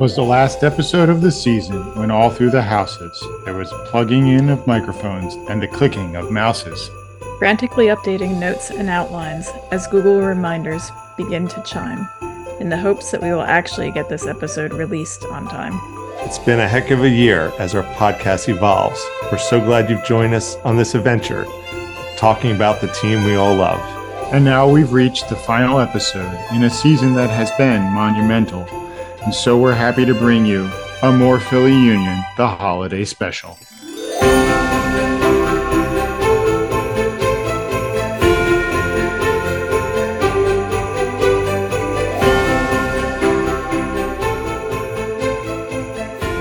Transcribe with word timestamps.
'Twas 0.00 0.16
the 0.16 0.22
last 0.22 0.64
episode 0.64 1.10
of 1.10 1.20
the 1.20 1.30
season 1.30 1.94
when 1.94 2.10
all 2.10 2.30
through 2.30 2.48
the 2.48 2.62
houses 2.62 3.22
there 3.44 3.52
was 3.52 3.70
plugging 3.84 4.28
in 4.28 4.48
of 4.48 4.66
microphones 4.66 5.34
and 5.50 5.60
the 5.60 5.68
clicking 5.68 6.16
of 6.16 6.30
mouses. 6.30 6.90
frantically 7.38 7.88
updating 7.88 8.40
notes 8.40 8.70
and 8.70 8.88
outlines 8.88 9.50
as 9.70 9.86
Google 9.88 10.22
reminders 10.22 10.90
begin 11.18 11.46
to 11.48 11.62
chime, 11.64 12.08
in 12.60 12.70
the 12.70 12.78
hopes 12.78 13.10
that 13.10 13.20
we 13.20 13.30
will 13.30 13.42
actually 13.42 13.90
get 13.90 14.08
this 14.08 14.26
episode 14.26 14.72
released 14.72 15.26
on 15.26 15.46
time. 15.48 15.78
It's 16.20 16.38
been 16.38 16.60
a 16.60 16.66
heck 16.66 16.90
of 16.90 17.02
a 17.02 17.10
year 17.10 17.52
as 17.58 17.74
our 17.74 17.84
podcast 17.96 18.48
evolves. 18.48 19.04
We're 19.30 19.36
so 19.36 19.60
glad 19.60 19.90
you've 19.90 20.04
joined 20.06 20.32
us 20.32 20.56
on 20.64 20.76
this 20.76 20.94
adventure, 20.94 21.44
talking 22.16 22.52
about 22.52 22.80
the 22.80 22.88
team 22.88 23.22
we 23.24 23.34
all 23.34 23.54
love. 23.54 23.80
And 24.32 24.46
now 24.46 24.66
we've 24.66 24.94
reached 24.94 25.28
the 25.28 25.36
final 25.36 25.78
episode 25.78 26.42
in 26.54 26.64
a 26.64 26.70
season 26.70 27.12
that 27.16 27.28
has 27.28 27.50
been 27.58 27.82
monumental. 27.82 28.66
And 29.22 29.34
so 29.34 29.58
we're 29.58 29.74
happy 29.74 30.06
to 30.06 30.14
bring 30.14 30.46
you 30.46 30.70
a 31.02 31.12
More 31.12 31.38
Philly 31.38 31.74
Union, 31.74 32.24
the 32.38 32.48
holiday 32.48 33.04
special. 33.04 33.58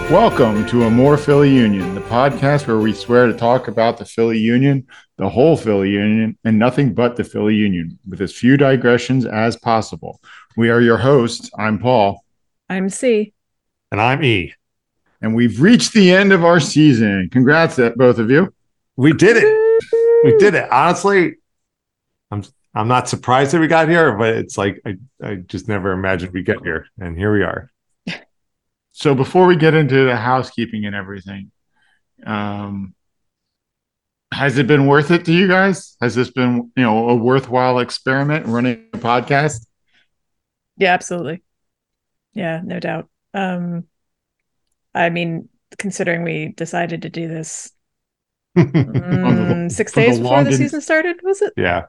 Welcome 0.10 0.66
to 0.68 0.84
a 0.84 0.90
More 0.90 1.18
Philly 1.18 1.54
Union, 1.54 1.94
the 1.96 2.02
podcast 2.02 2.66
where 2.66 2.80
we 2.80 2.94
swear 2.94 3.28
to 3.28 3.34
talk 3.34 3.68
about 3.68 3.98
the 3.98 4.06
Philly 4.06 4.40
Union, 4.40 4.88
the 5.18 5.28
whole 5.28 5.58
Philly 5.58 5.92
Union, 5.92 6.38
and 6.46 6.58
nothing 6.58 6.94
but 6.94 7.18
the 7.18 7.26
Philly 7.26 7.56
Union 7.56 8.00
with 8.08 8.22
as 8.22 8.34
few 8.34 8.56
digressions 8.56 9.26
as 9.26 9.58
possible. 9.58 10.22
We 10.56 10.70
are 10.70 10.80
your 10.80 10.98
hosts. 10.98 11.52
I'm 11.60 11.78
Paul, 11.78 12.24
I'm 12.70 12.90
C. 12.90 13.34
And 13.92 14.00
I'm 14.00 14.24
E. 14.24 14.54
and 15.22 15.36
we've 15.36 15.60
reached 15.62 15.94
the 15.94 16.12
end 16.12 16.32
of 16.32 16.46
our 16.46 16.60
season. 16.60 17.30
Congrats, 17.32 17.76
to 17.78 17.92
both 17.96 18.20
of 18.20 18.30
you. 18.30 18.54
We 18.96 19.14
did 19.14 19.38
it. 19.38 19.92
We 20.24 20.38
did 20.38 20.54
it. 20.54 20.72
Honestly, 20.72 21.36
I'm 22.32 22.44
I'm 22.76 22.88
not 22.88 23.10
surprised 23.10 23.52
that 23.54 23.60
we 23.60 23.68
got 23.68 23.90
here, 23.90 24.16
but 24.18 24.36
it's 24.36 24.58
like 24.58 24.82
I, 24.86 24.98
I 25.24 25.36
just 25.36 25.68
never 25.68 25.92
imagined 25.92 26.34
we'd 26.34 26.46
get 26.46 26.62
here. 26.62 26.86
And 27.00 27.18
here 27.18 27.34
we 27.34 27.44
are. 27.44 27.72
So 28.92 29.16
before 29.16 29.46
we 29.46 29.56
get 29.56 29.76
into 29.76 30.04
the 30.04 30.16
housekeeping 30.18 30.86
and 30.86 30.94
everything, 30.94 31.52
um, 32.26 32.94
has 34.34 34.58
it 34.58 34.68
been 34.68 34.88
worth 34.88 35.10
it 35.12 35.24
to 35.26 35.32
you 35.32 35.48
guys? 35.48 35.96
Has 36.02 36.16
this 36.16 36.32
been, 36.32 36.72
you 36.76 36.84
know, 36.84 37.08
a 37.08 37.16
worthwhile 37.16 37.80
experiment 37.80 38.46
running 38.48 38.88
a 38.94 38.98
podcast? 38.98 39.66
Yeah, 40.76 40.94
absolutely. 40.94 41.44
Yeah, 42.40 42.62
no 42.64 42.80
doubt. 42.80 43.10
Um, 43.34 43.84
I 44.96 45.10
mean, 45.10 45.50
considering 45.78 46.24
we 46.24 46.54
decided 46.56 47.02
to 47.04 47.10
do 47.10 47.28
this 47.28 47.72
mm, 48.58 49.72
six 49.72 49.94
for 49.94 50.00
the 50.00 50.06
days 50.08 50.20
before 50.20 50.44
the 50.44 50.54
season 50.54 50.82
started, 50.82 51.18
was 51.24 51.42
it? 51.42 51.54
yeah. 51.58 51.86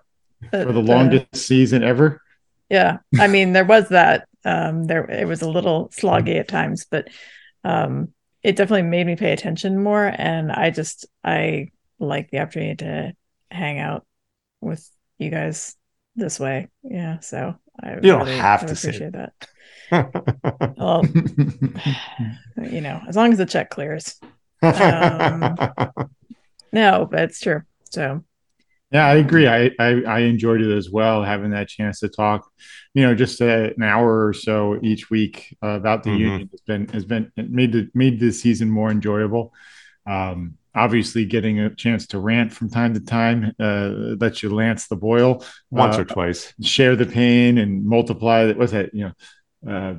Uh, 0.52 0.64
For 0.64 0.72
the 0.72 0.80
uh, 0.80 0.82
longest 0.82 1.36
season 1.36 1.82
ever. 1.84 2.20
Yeah, 2.68 2.98
I 3.18 3.26
mean, 3.34 3.52
there 3.52 3.64
was 3.64 3.88
that. 3.90 4.26
Um, 4.44 4.86
there 4.86 5.04
it 5.10 5.26
was 5.28 5.42
a 5.42 5.48
little 5.50 5.88
sloggy 5.90 6.38
at 6.40 6.48
times, 6.48 6.86
but 6.90 7.08
um, 7.62 8.08
it 8.42 8.56
definitely 8.56 8.88
made 8.88 9.06
me 9.06 9.16
pay 9.16 9.32
attention 9.32 9.82
more. 9.82 10.06
And 10.06 10.50
I 10.50 10.70
just 10.70 11.06
I 11.22 11.68
like 11.98 12.30
the 12.30 12.38
opportunity 12.40 12.76
to 12.76 13.12
hang 13.50 13.78
out 13.78 14.06
with 14.62 14.88
you 15.18 15.30
guys 15.30 15.76
this 16.16 16.40
way. 16.40 16.68
Yeah, 16.82 17.20
so 17.20 17.54
I 17.82 17.94
You 17.96 18.00
don't 18.00 18.20
really- 18.26 18.38
have 18.38 18.62
I 18.62 18.66
to 18.66 18.72
appreciate 18.72 19.12
that. 19.12 19.32
Well, 20.77 21.12
you 22.56 22.80
know, 22.80 23.02
as 23.08 23.16
long 23.16 23.33
as 23.33 23.38
the 23.38 23.46
check 23.46 23.70
clears. 23.70 24.20
Um, 24.72 25.60
No, 26.72 27.06
but 27.10 27.20
it's 27.24 27.41
true. 27.41 27.62
So 27.91 28.24
Yeah, 28.92 29.06
I 29.06 29.14
agree. 29.16 29.46
I, 29.46 29.70
I 29.78 30.02
I 30.02 30.18
enjoyed 30.20 30.61
it 30.61 30.77
as 30.77 30.90
well, 30.90 31.23
having 31.23 31.51
that 31.52 31.68
chance 31.68 32.01
to 32.01 32.08
talk, 32.08 32.48
you 32.92 33.02
know, 33.05 33.14
just 33.14 33.40
uh, 33.40 33.70
an 33.77 33.83
hour 33.84 34.27
or 34.27 34.33
so 34.33 34.78
each 34.83 35.11
week 35.11 35.56
uh, 35.62 35.68
about 35.68 36.02
the 36.02 36.11
Mhm. 36.11 36.18
union 36.18 36.48
has 36.51 36.61
been 36.67 36.89
has 36.89 37.05
been 37.05 37.30
it 37.36 37.51
made 37.51 37.72
the 37.72 37.89
made 37.95 38.18
the 38.18 38.33
season 38.33 38.68
more 38.68 38.90
enjoyable. 38.90 39.52
Um, 40.08 40.57
obviously, 40.74 41.24
getting 41.24 41.61
a 41.61 41.74
chance 41.74 42.08
to 42.08 42.18
rant 42.18 42.52
from 42.52 42.68
time 42.68 42.95
to 42.95 43.01
time 43.01 43.52
uh, 43.61 44.17
lets 44.20 44.42
you 44.42 44.51
lance 44.52 44.89
the 44.89 44.96
boil, 44.96 45.45
Once 45.70 45.96
uh, 45.96 46.01
or 46.01 46.05
twice. 46.05 46.52
share 46.62 46.96
the 46.96 47.07
pain, 47.07 47.58
and 47.58 47.84
multiply. 47.84 48.46
that. 48.46 48.58
What's 48.58 48.72
that? 48.72 48.92
You 48.92 49.05
know, 49.07 49.12
uh, 49.66 49.94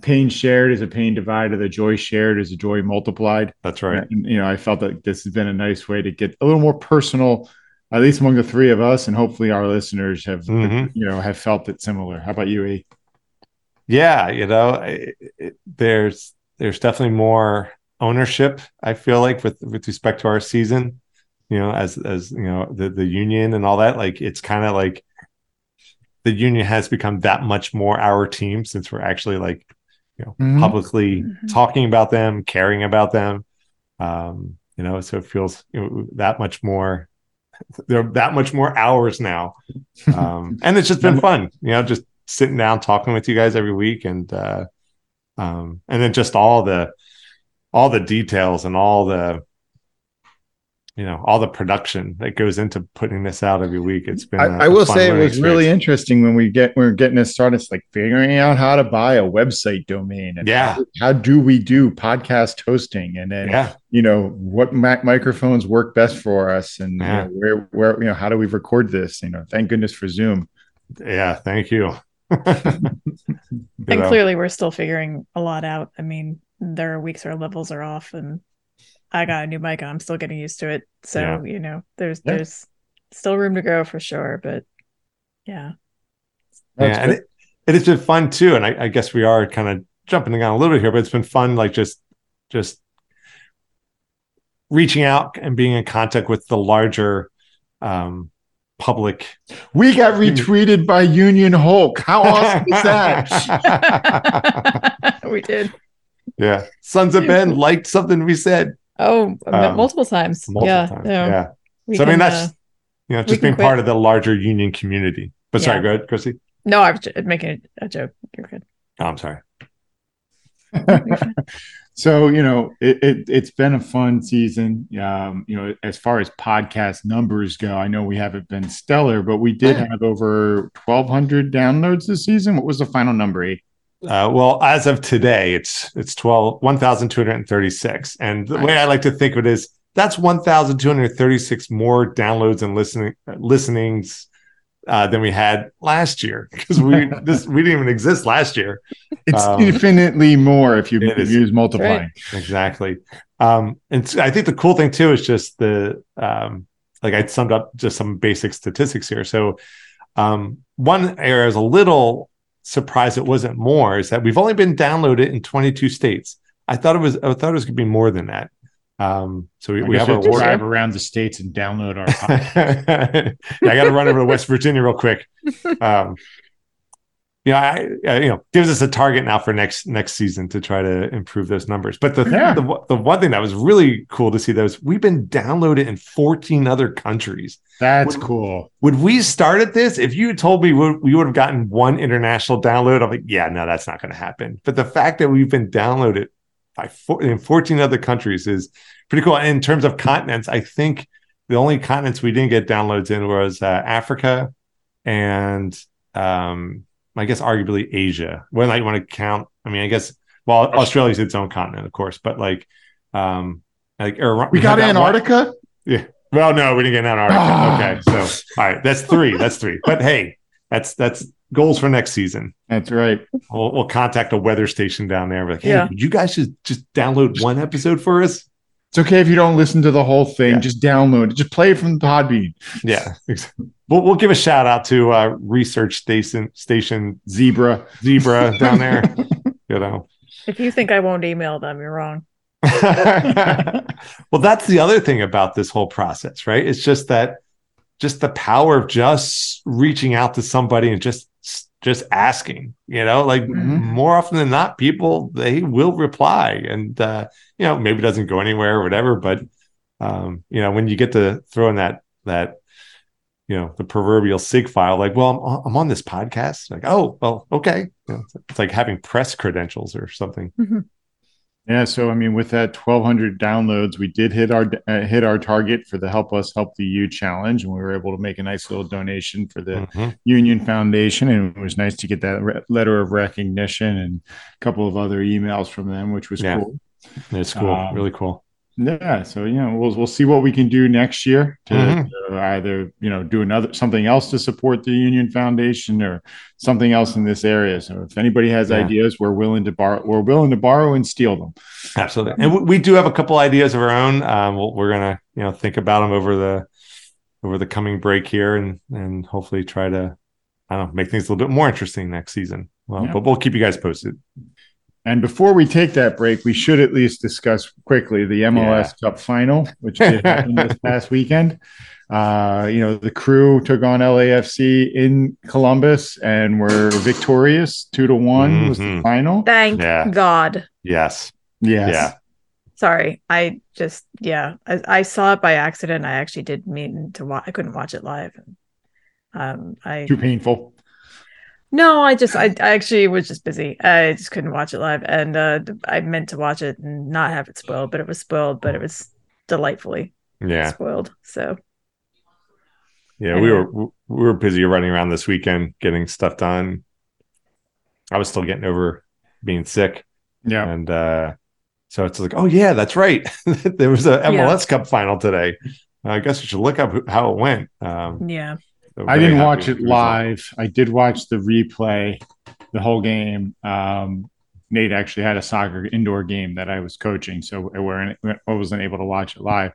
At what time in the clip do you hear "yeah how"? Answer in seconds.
60.46-60.84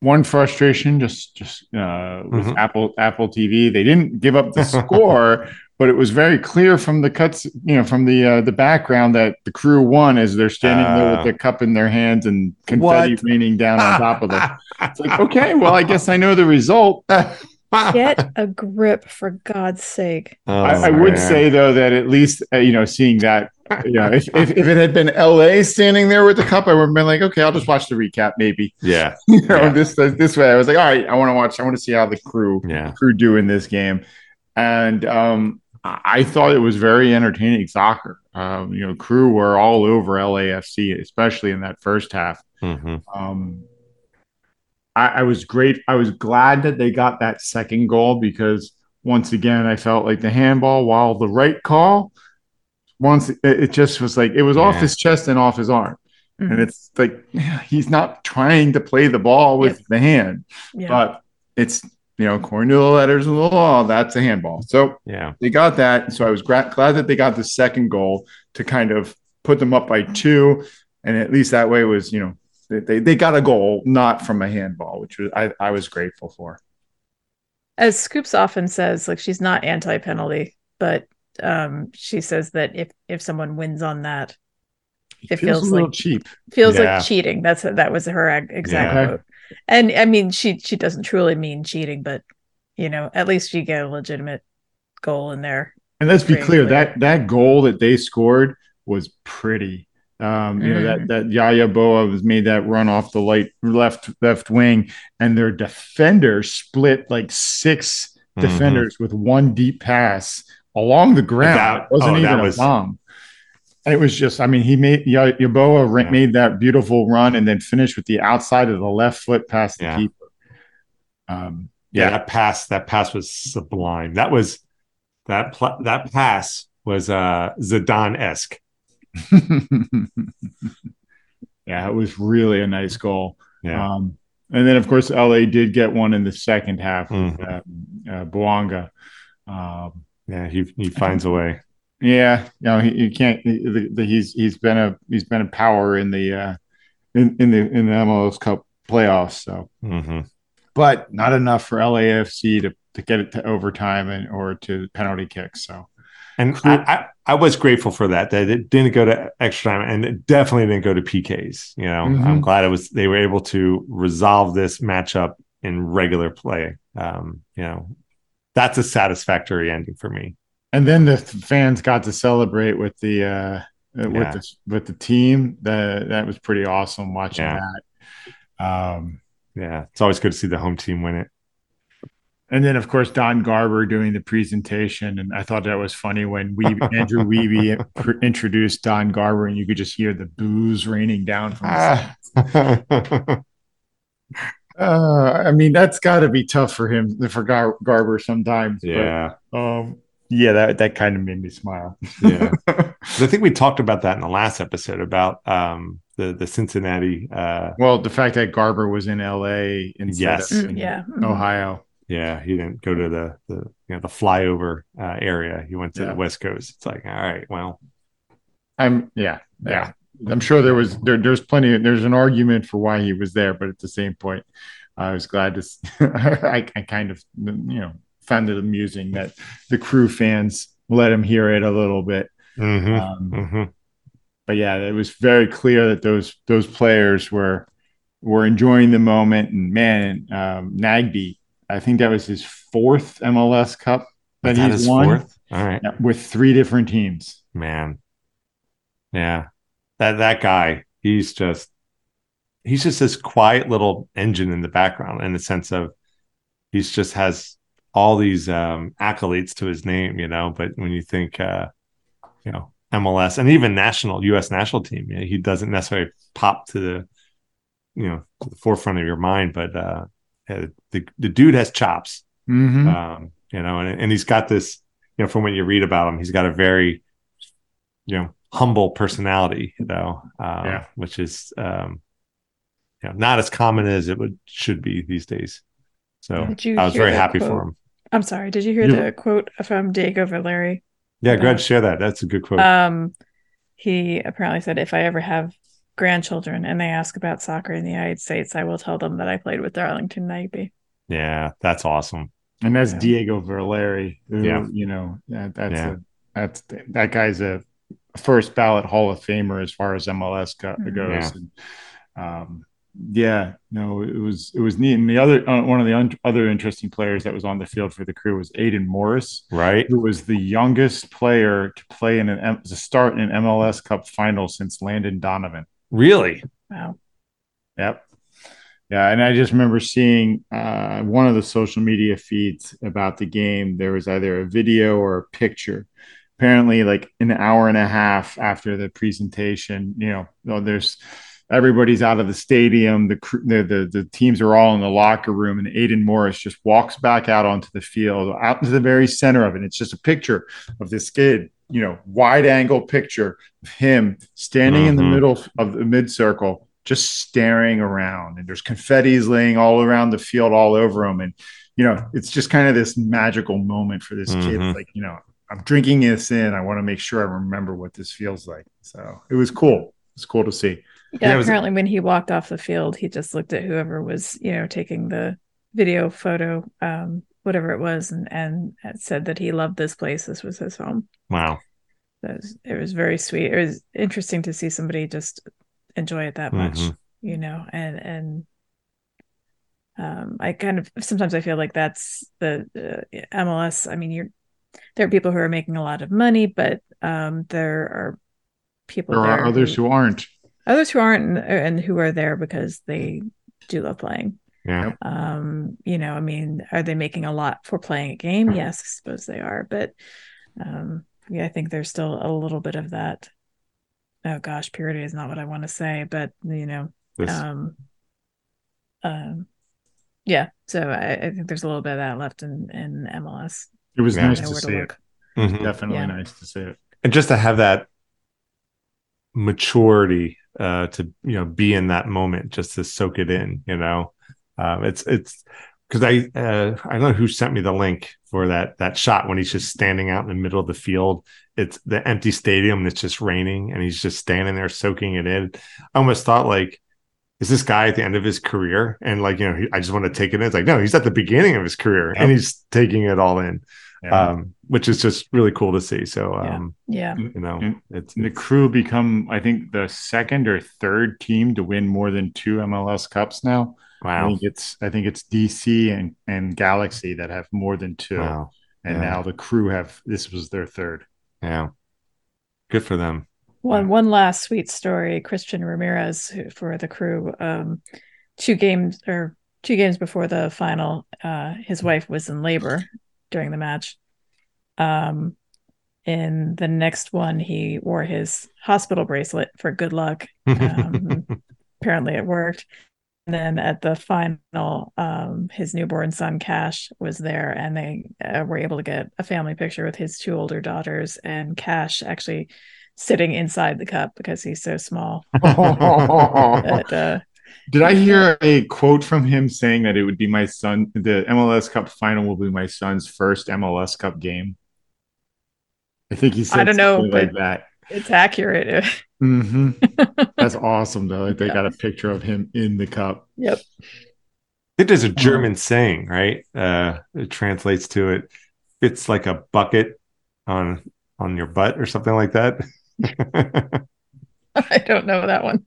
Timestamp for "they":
3.70-3.84, 46.78-46.90, 65.40-65.48, 67.06-67.16, 72.70-72.78, 72.80-72.98, 73.00-73.16, 97.80-97.96, 162.90-163.06, 296.80-296.86, 402.86-403.22, 406.82-406.94, 409.26-409.40, 497.76-498.10, 521.38-521.46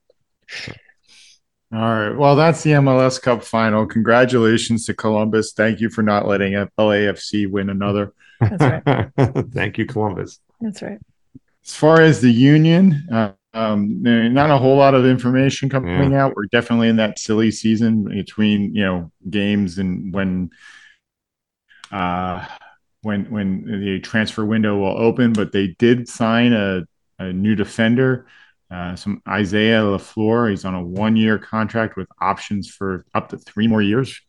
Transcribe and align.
All 1.72 1.80
right. 1.80 2.18
Well, 2.18 2.36
that's 2.36 2.64
the 2.64 2.72
MLS 2.72 3.22
Cup 3.22 3.44
final. 3.44 3.86
Congratulations 3.86 4.86
to 4.88 4.96
Columbus. 4.96 5.54
Thank 5.54 5.80
you 5.80 5.90
for 5.90 6.02
not 6.02 6.28
letting 6.28 6.54
LAFC 6.54 7.50
win 7.50 7.70
another. 7.70 8.14
That's 8.40 8.86
right. 8.86 9.12
Thank 9.54 9.78
you, 9.78 9.86
Columbus. 9.86 10.40
That's 10.60 10.82
right. 10.82 11.00
As 11.66 11.76
far 11.76 12.02
as 12.02 12.22
the 12.22 12.32
union, 12.32 13.08
uh, 13.12 13.32
um, 13.54 14.02
not 14.02 14.50
a 14.50 14.58
whole 14.58 14.78
lot 14.78 14.96
of 14.96 15.06
information 15.06 15.70
coming 15.70 16.16
out. 16.16 16.36
We're 16.36 16.48
definitely 16.48 16.90
in 16.90 16.96
that 16.98 17.20
silly 17.20 17.52
season 17.52 18.06
between 18.06 18.76
you 18.76 18.84
know 18.84 19.12
games 19.30 19.78
and 19.78 20.14
when, 20.14 20.50
uh, 21.92 22.46
when 23.02 23.30
when 23.32 23.66
the 23.82 24.00
transfer 24.00 24.44
window 24.44 24.78
will 24.78 24.98
open. 24.98 25.34
But 25.34 25.52
they 25.52 25.68
did 25.80 26.10
sign 26.10 26.52
a, 26.52 26.84
a 27.20 27.32
new 27.32 27.56
defender, 27.56 28.26
uh, 28.72 28.96
some 28.96 29.22
Isaiah 29.28 29.82
LeFlore. 29.82 30.50
He's 30.50 30.66
on 30.66 30.74
a 30.74 30.84
one-year 30.84 31.38
contract 31.38 31.96
with 31.96 32.08
options 32.20 32.70
for 32.70 33.06
up 33.14 33.30
to 33.30 33.38
three 33.38 33.68
more 33.68 33.82
years. 33.82 34.20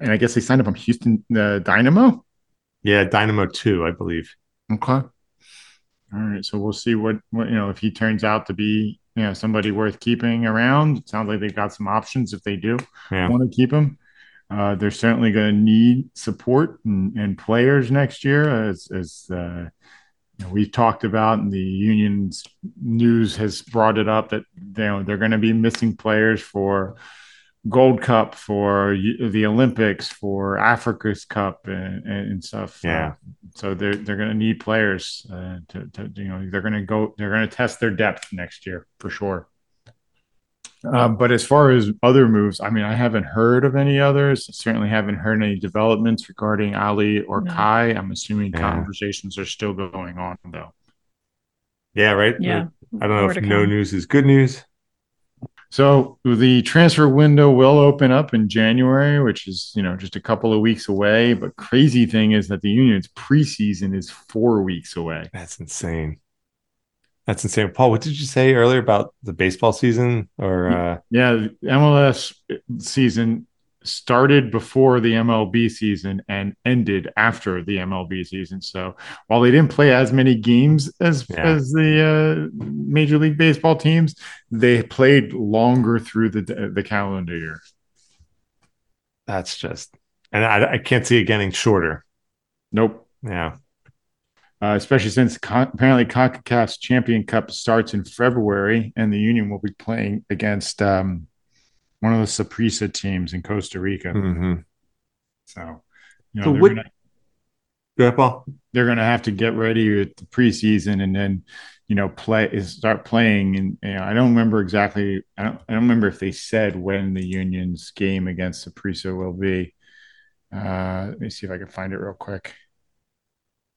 And 0.00 0.10
I 0.10 0.16
guess 0.16 0.34
they 0.34 0.40
signed 0.40 0.60
him 0.60 0.64
from 0.64 0.74
Houston 0.74 1.24
uh, 1.36 1.58
Dynamo. 1.58 2.24
Yeah, 2.82 3.04
Dynamo 3.04 3.46
2, 3.46 3.84
I 3.86 3.90
believe. 3.90 4.34
Okay. 4.72 5.06
All 6.14 6.20
right. 6.20 6.44
So 6.44 6.58
we'll 6.58 6.72
see 6.72 6.94
what, 6.94 7.16
what 7.30 7.48
you 7.48 7.54
know 7.54 7.70
if 7.70 7.78
he 7.78 7.90
turns 7.90 8.24
out 8.24 8.46
to 8.46 8.52
be 8.52 8.98
you 9.16 9.22
know 9.22 9.32
somebody 9.34 9.70
worth 9.70 10.00
keeping 10.00 10.46
around. 10.46 10.98
It 10.98 11.08
sounds 11.08 11.28
like 11.28 11.40
they've 11.40 11.54
got 11.54 11.72
some 11.72 11.88
options 11.88 12.32
if 12.32 12.42
they 12.42 12.56
do 12.56 12.78
Yeah. 13.10 13.28
want 13.28 13.50
to 13.50 13.54
keep 13.54 13.72
him. 13.72 13.98
Uh, 14.50 14.74
they're 14.74 14.90
certainly 14.90 15.30
going 15.30 15.54
to 15.54 15.60
need 15.60 16.10
support 16.14 16.80
and, 16.84 17.16
and 17.16 17.38
players 17.38 17.90
next 17.90 18.24
year, 18.24 18.68
as 18.68 18.88
as 18.92 19.26
uh, 19.30 19.68
you 20.38 20.44
know, 20.44 20.48
we've 20.50 20.72
talked 20.72 21.04
about, 21.04 21.38
and 21.38 21.52
the 21.52 21.58
union's 21.60 22.44
news 22.82 23.36
has 23.36 23.62
brought 23.62 23.98
it 23.98 24.08
up 24.08 24.30
that 24.30 24.42
you 24.56 24.72
know 24.84 25.02
they're 25.04 25.18
going 25.18 25.30
to 25.30 25.38
be 25.38 25.52
missing 25.52 25.96
players 25.96 26.40
for 26.40 26.96
Gold 27.68 28.00
Cup, 28.00 28.34
for 28.34 28.96
the 28.96 29.44
Olympics, 29.46 30.08
for 30.08 30.56
Africa's 30.58 31.24
Cup, 31.26 31.66
and, 31.66 32.06
and 32.06 32.42
stuff. 32.42 32.80
Yeah. 32.82 33.08
Uh, 33.08 33.14
so 33.54 33.74
they're 33.74 33.94
they're 33.94 34.16
going 34.16 34.30
to 34.30 34.34
need 34.34 34.60
players 34.60 35.26
uh, 35.30 35.58
to, 35.68 35.86
to 35.92 36.10
you 36.14 36.28
know 36.28 36.48
they're 36.50 36.62
going 36.62 36.72
to 36.72 36.82
go 36.82 37.14
they're 37.18 37.30
going 37.30 37.48
to 37.48 37.54
test 37.54 37.78
their 37.80 37.90
depth 37.90 38.28
next 38.32 38.66
year 38.66 38.86
for 38.98 39.10
sure. 39.10 39.46
Uh, 40.82 41.08
but 41.08 41.30
as 41.30 41.44
far 41.44 41.70
as 41.70 41.90
other 42.02 42.26
moves, 42.26 42.58
I 42.58 42.70
mean, 42.70 42.84
I 42.84 42.94
haven't 42.94 43.24
heard 43.24 43.66
of 43.66 43.76
any 43.76 44.00
others. 44.00 44.48
Certainly 44.56 44.88
haven't 44.88 45.16
heard 45.16 45.42
any 45.42 45.58
developments 45.58 46.26
regarding 46.30 46.74
Ali 46.74 47.20
or 47.20 47.42
No. 47.42 47.52
Kai. 47.52 47.90
I'm 47.90 48.10
assuming 48.10 48.52
Yeah. 48.52 48.60
conversations 48.60 49.36
are 49.36 49.44
still 49.44 49.74
going 49.74 50.16
on 50.16 50.38
though. 50.50 50.72
Yeah, 51.92 52.12
right? 52.12 52.34
Yeah. 52.40 52.68
I 53.00 53.06
don't 53.06 53.16
know 53.16 53.28
if 53.30 53.42
no 53.42 53.66
news 53.66 53.92
is 53.92 54.06
good 54.06 54.24
news. 54.24 54.64
So 55.70 56.18
the 56.24 56.62
transfer 56.62 57.08
window 57.08 57.50
will 57.50 57.78
open 57.78 58.10
up 58.10 58.34
in 58.34 58.48
January, 58.48 59.22
which 59.22 59.46
is 59.46 59.72
you 59.76 59.82
know 59.82 59.96
just 59.96 60.16
a 60.16 60.20
couple 60.20 60.52
of 60.52 60.60
weeks 60.60 60.88
away. 60.88 61.34
But 61.34 61.56
crazy 61.56 62.06
thing 62.06 62.32
is 62.32 62.48
that 62.48 62.60
the 62.62 62.70
union's 62.70 63.08
preseason 63.08 63.96
is 63.96 64.10
four 64.10 64.62
weeks 64.62 64.96
away. 64.96 65.30
That's 65.32 65.60
insane. 65.60 66.20
That's 67.26 67.44
insane. 67.44 67.70
Paul, 67.70 67.90
what 67.90 68.00
did 68.00 68.18
you 68.18 68.26
say 68.26 68.54
earlier 68.54 68.80
about 68.80 69.14
the 69.22 69.32
baseball 69.32 69.72
season? 69.72 70.28
Or 70.38 70.70
uh 70.70 70.98
Yeah, 71.10 71.46
MLS 71.64 72.34
season 72.78 73.46
started 73.82 74.50
before 74.50 75.00
the 75.00 75.12
MLB 75.12 75.70
season 75.70 76.22
and 76.28 76.54
ended 76.64 77.08
after 77.16 77.62
the 77.64 77.78
MLB 77.78 78.26
season. 78.26 78.60
So 78.60 78.96
while 79.26 79.40
they 79.40 79.50
didn't 79.50 79.70
play 79.70 79.92
as 79.92 80.12
many 80.12 80.34
games 80.34 80.92
as 81.00 81.26
Yeah. 81.30 81.42
as 81.42 81.70
the 81.72 82.50
uh, 82.52 82.64
Major 82.64 83.18
League 83.18 83.38
Baseball 83.38 83.76
teams, 83.76 84.14
they 84.50 84.82
played 84.82 85.32
longer 85.32 85.98
through 85.98 86.30
the 86.30 86.70
the 86.74 86.82
calendar 86.82 87.36
year. 87.36 87.60
that's 89.26 89.56
just 89.56 89.94
and 90.32 90.44
I, 90.44 90.74
I 90.74 90.78
can't 90.78 91.06
see 91.06 91.18
it 91.18 91.24
getting 91.24 91.50
shorter. 91.50 92.04
Nope. 92.72 93.08
Yeah. 93.22 93.56
Uh, 94.62 94.74
especially 94.76 95.10
since 95.10 95.38
con- 95.38 95.70
apparently 95.72 96.04
CONCACAF's 96.04 96.76
Champion 96.78 97.24
Cup 97.24 97.50
starts 97.50 97.94
in 97.94 98.04
February, 98.04 98.92
and 98.94 99.10
the 99.12 99.18
Union 99.18 99.48
will 99.48 99.58
be 99.58 99.72
playing 99.72 100.24
against 100.28 100.82
um, 100.82 101.26
one 102.00 102.12
of 102.14 102.20
the 102.20 102.26
Saprissa 102.26 102.92
teams 102.92 103.32
in 103.34 103.42
Costa 103.42 103.78
Rica. 103.80 104.08
Mm-hmm. 104.08 104.54
So, 105.46 105.82
you 106.32 106.40
know, 106.40 106.44
So 106.44 106.52
they're 106.52 106.60
what- 106.62 106.68
gonna- 106.70 106.90
Go 107.98 108.06
ahead, 108.06 108.16
Paul. 108.16 108.46
they're 108.72 108.86
going 108.86 108.96
to 108.96 109.04
have 109.04 109.22
to 109.22 109.30
get 109.30 109.54
ready 109.54 109.94
with 109.98 110.16
the 110.16 110.24
preseason 110.26 111.02
and 111.02 111.14
then 111.14 111.44
you 111.86 111.96
know 111.96 112.08
play 112.08 112.58
start 112.62 113.04
playing 113.04 113.56
and 113.56 113.76
you 113.82 113.92
know 113.94 114.02
I 114.02 114.14
don't 114.14 114.30
remember 114.30 114.60
exactly 114.62 115.22
I 115.36 115.42
don't 115.42 115.60
I 115.68 115.72
don't 115.74 115.82
remember 115.82 116.06
if 116.06 116.18
they 116.18 116.32
said 116.32 116.76
when 116.76 117.12
the 117.12 117.26
Union's 117.26 117.90
game 117.90 118.26
against 118.28 118.66
Saprissa 118.66 119.14
will 119.14 119.34
be. 119.34 119.74
Uh, 120.54 121.06
let 121.10 121.20
me 121.20 121.28
see 121.30 121.44
if 121.46 121.52
I 121.52 121.58
can 121.58 121.66
find 121.66 121.92
it 121.92 121.98
real 121.98 122.14
quick. 122.14 122.54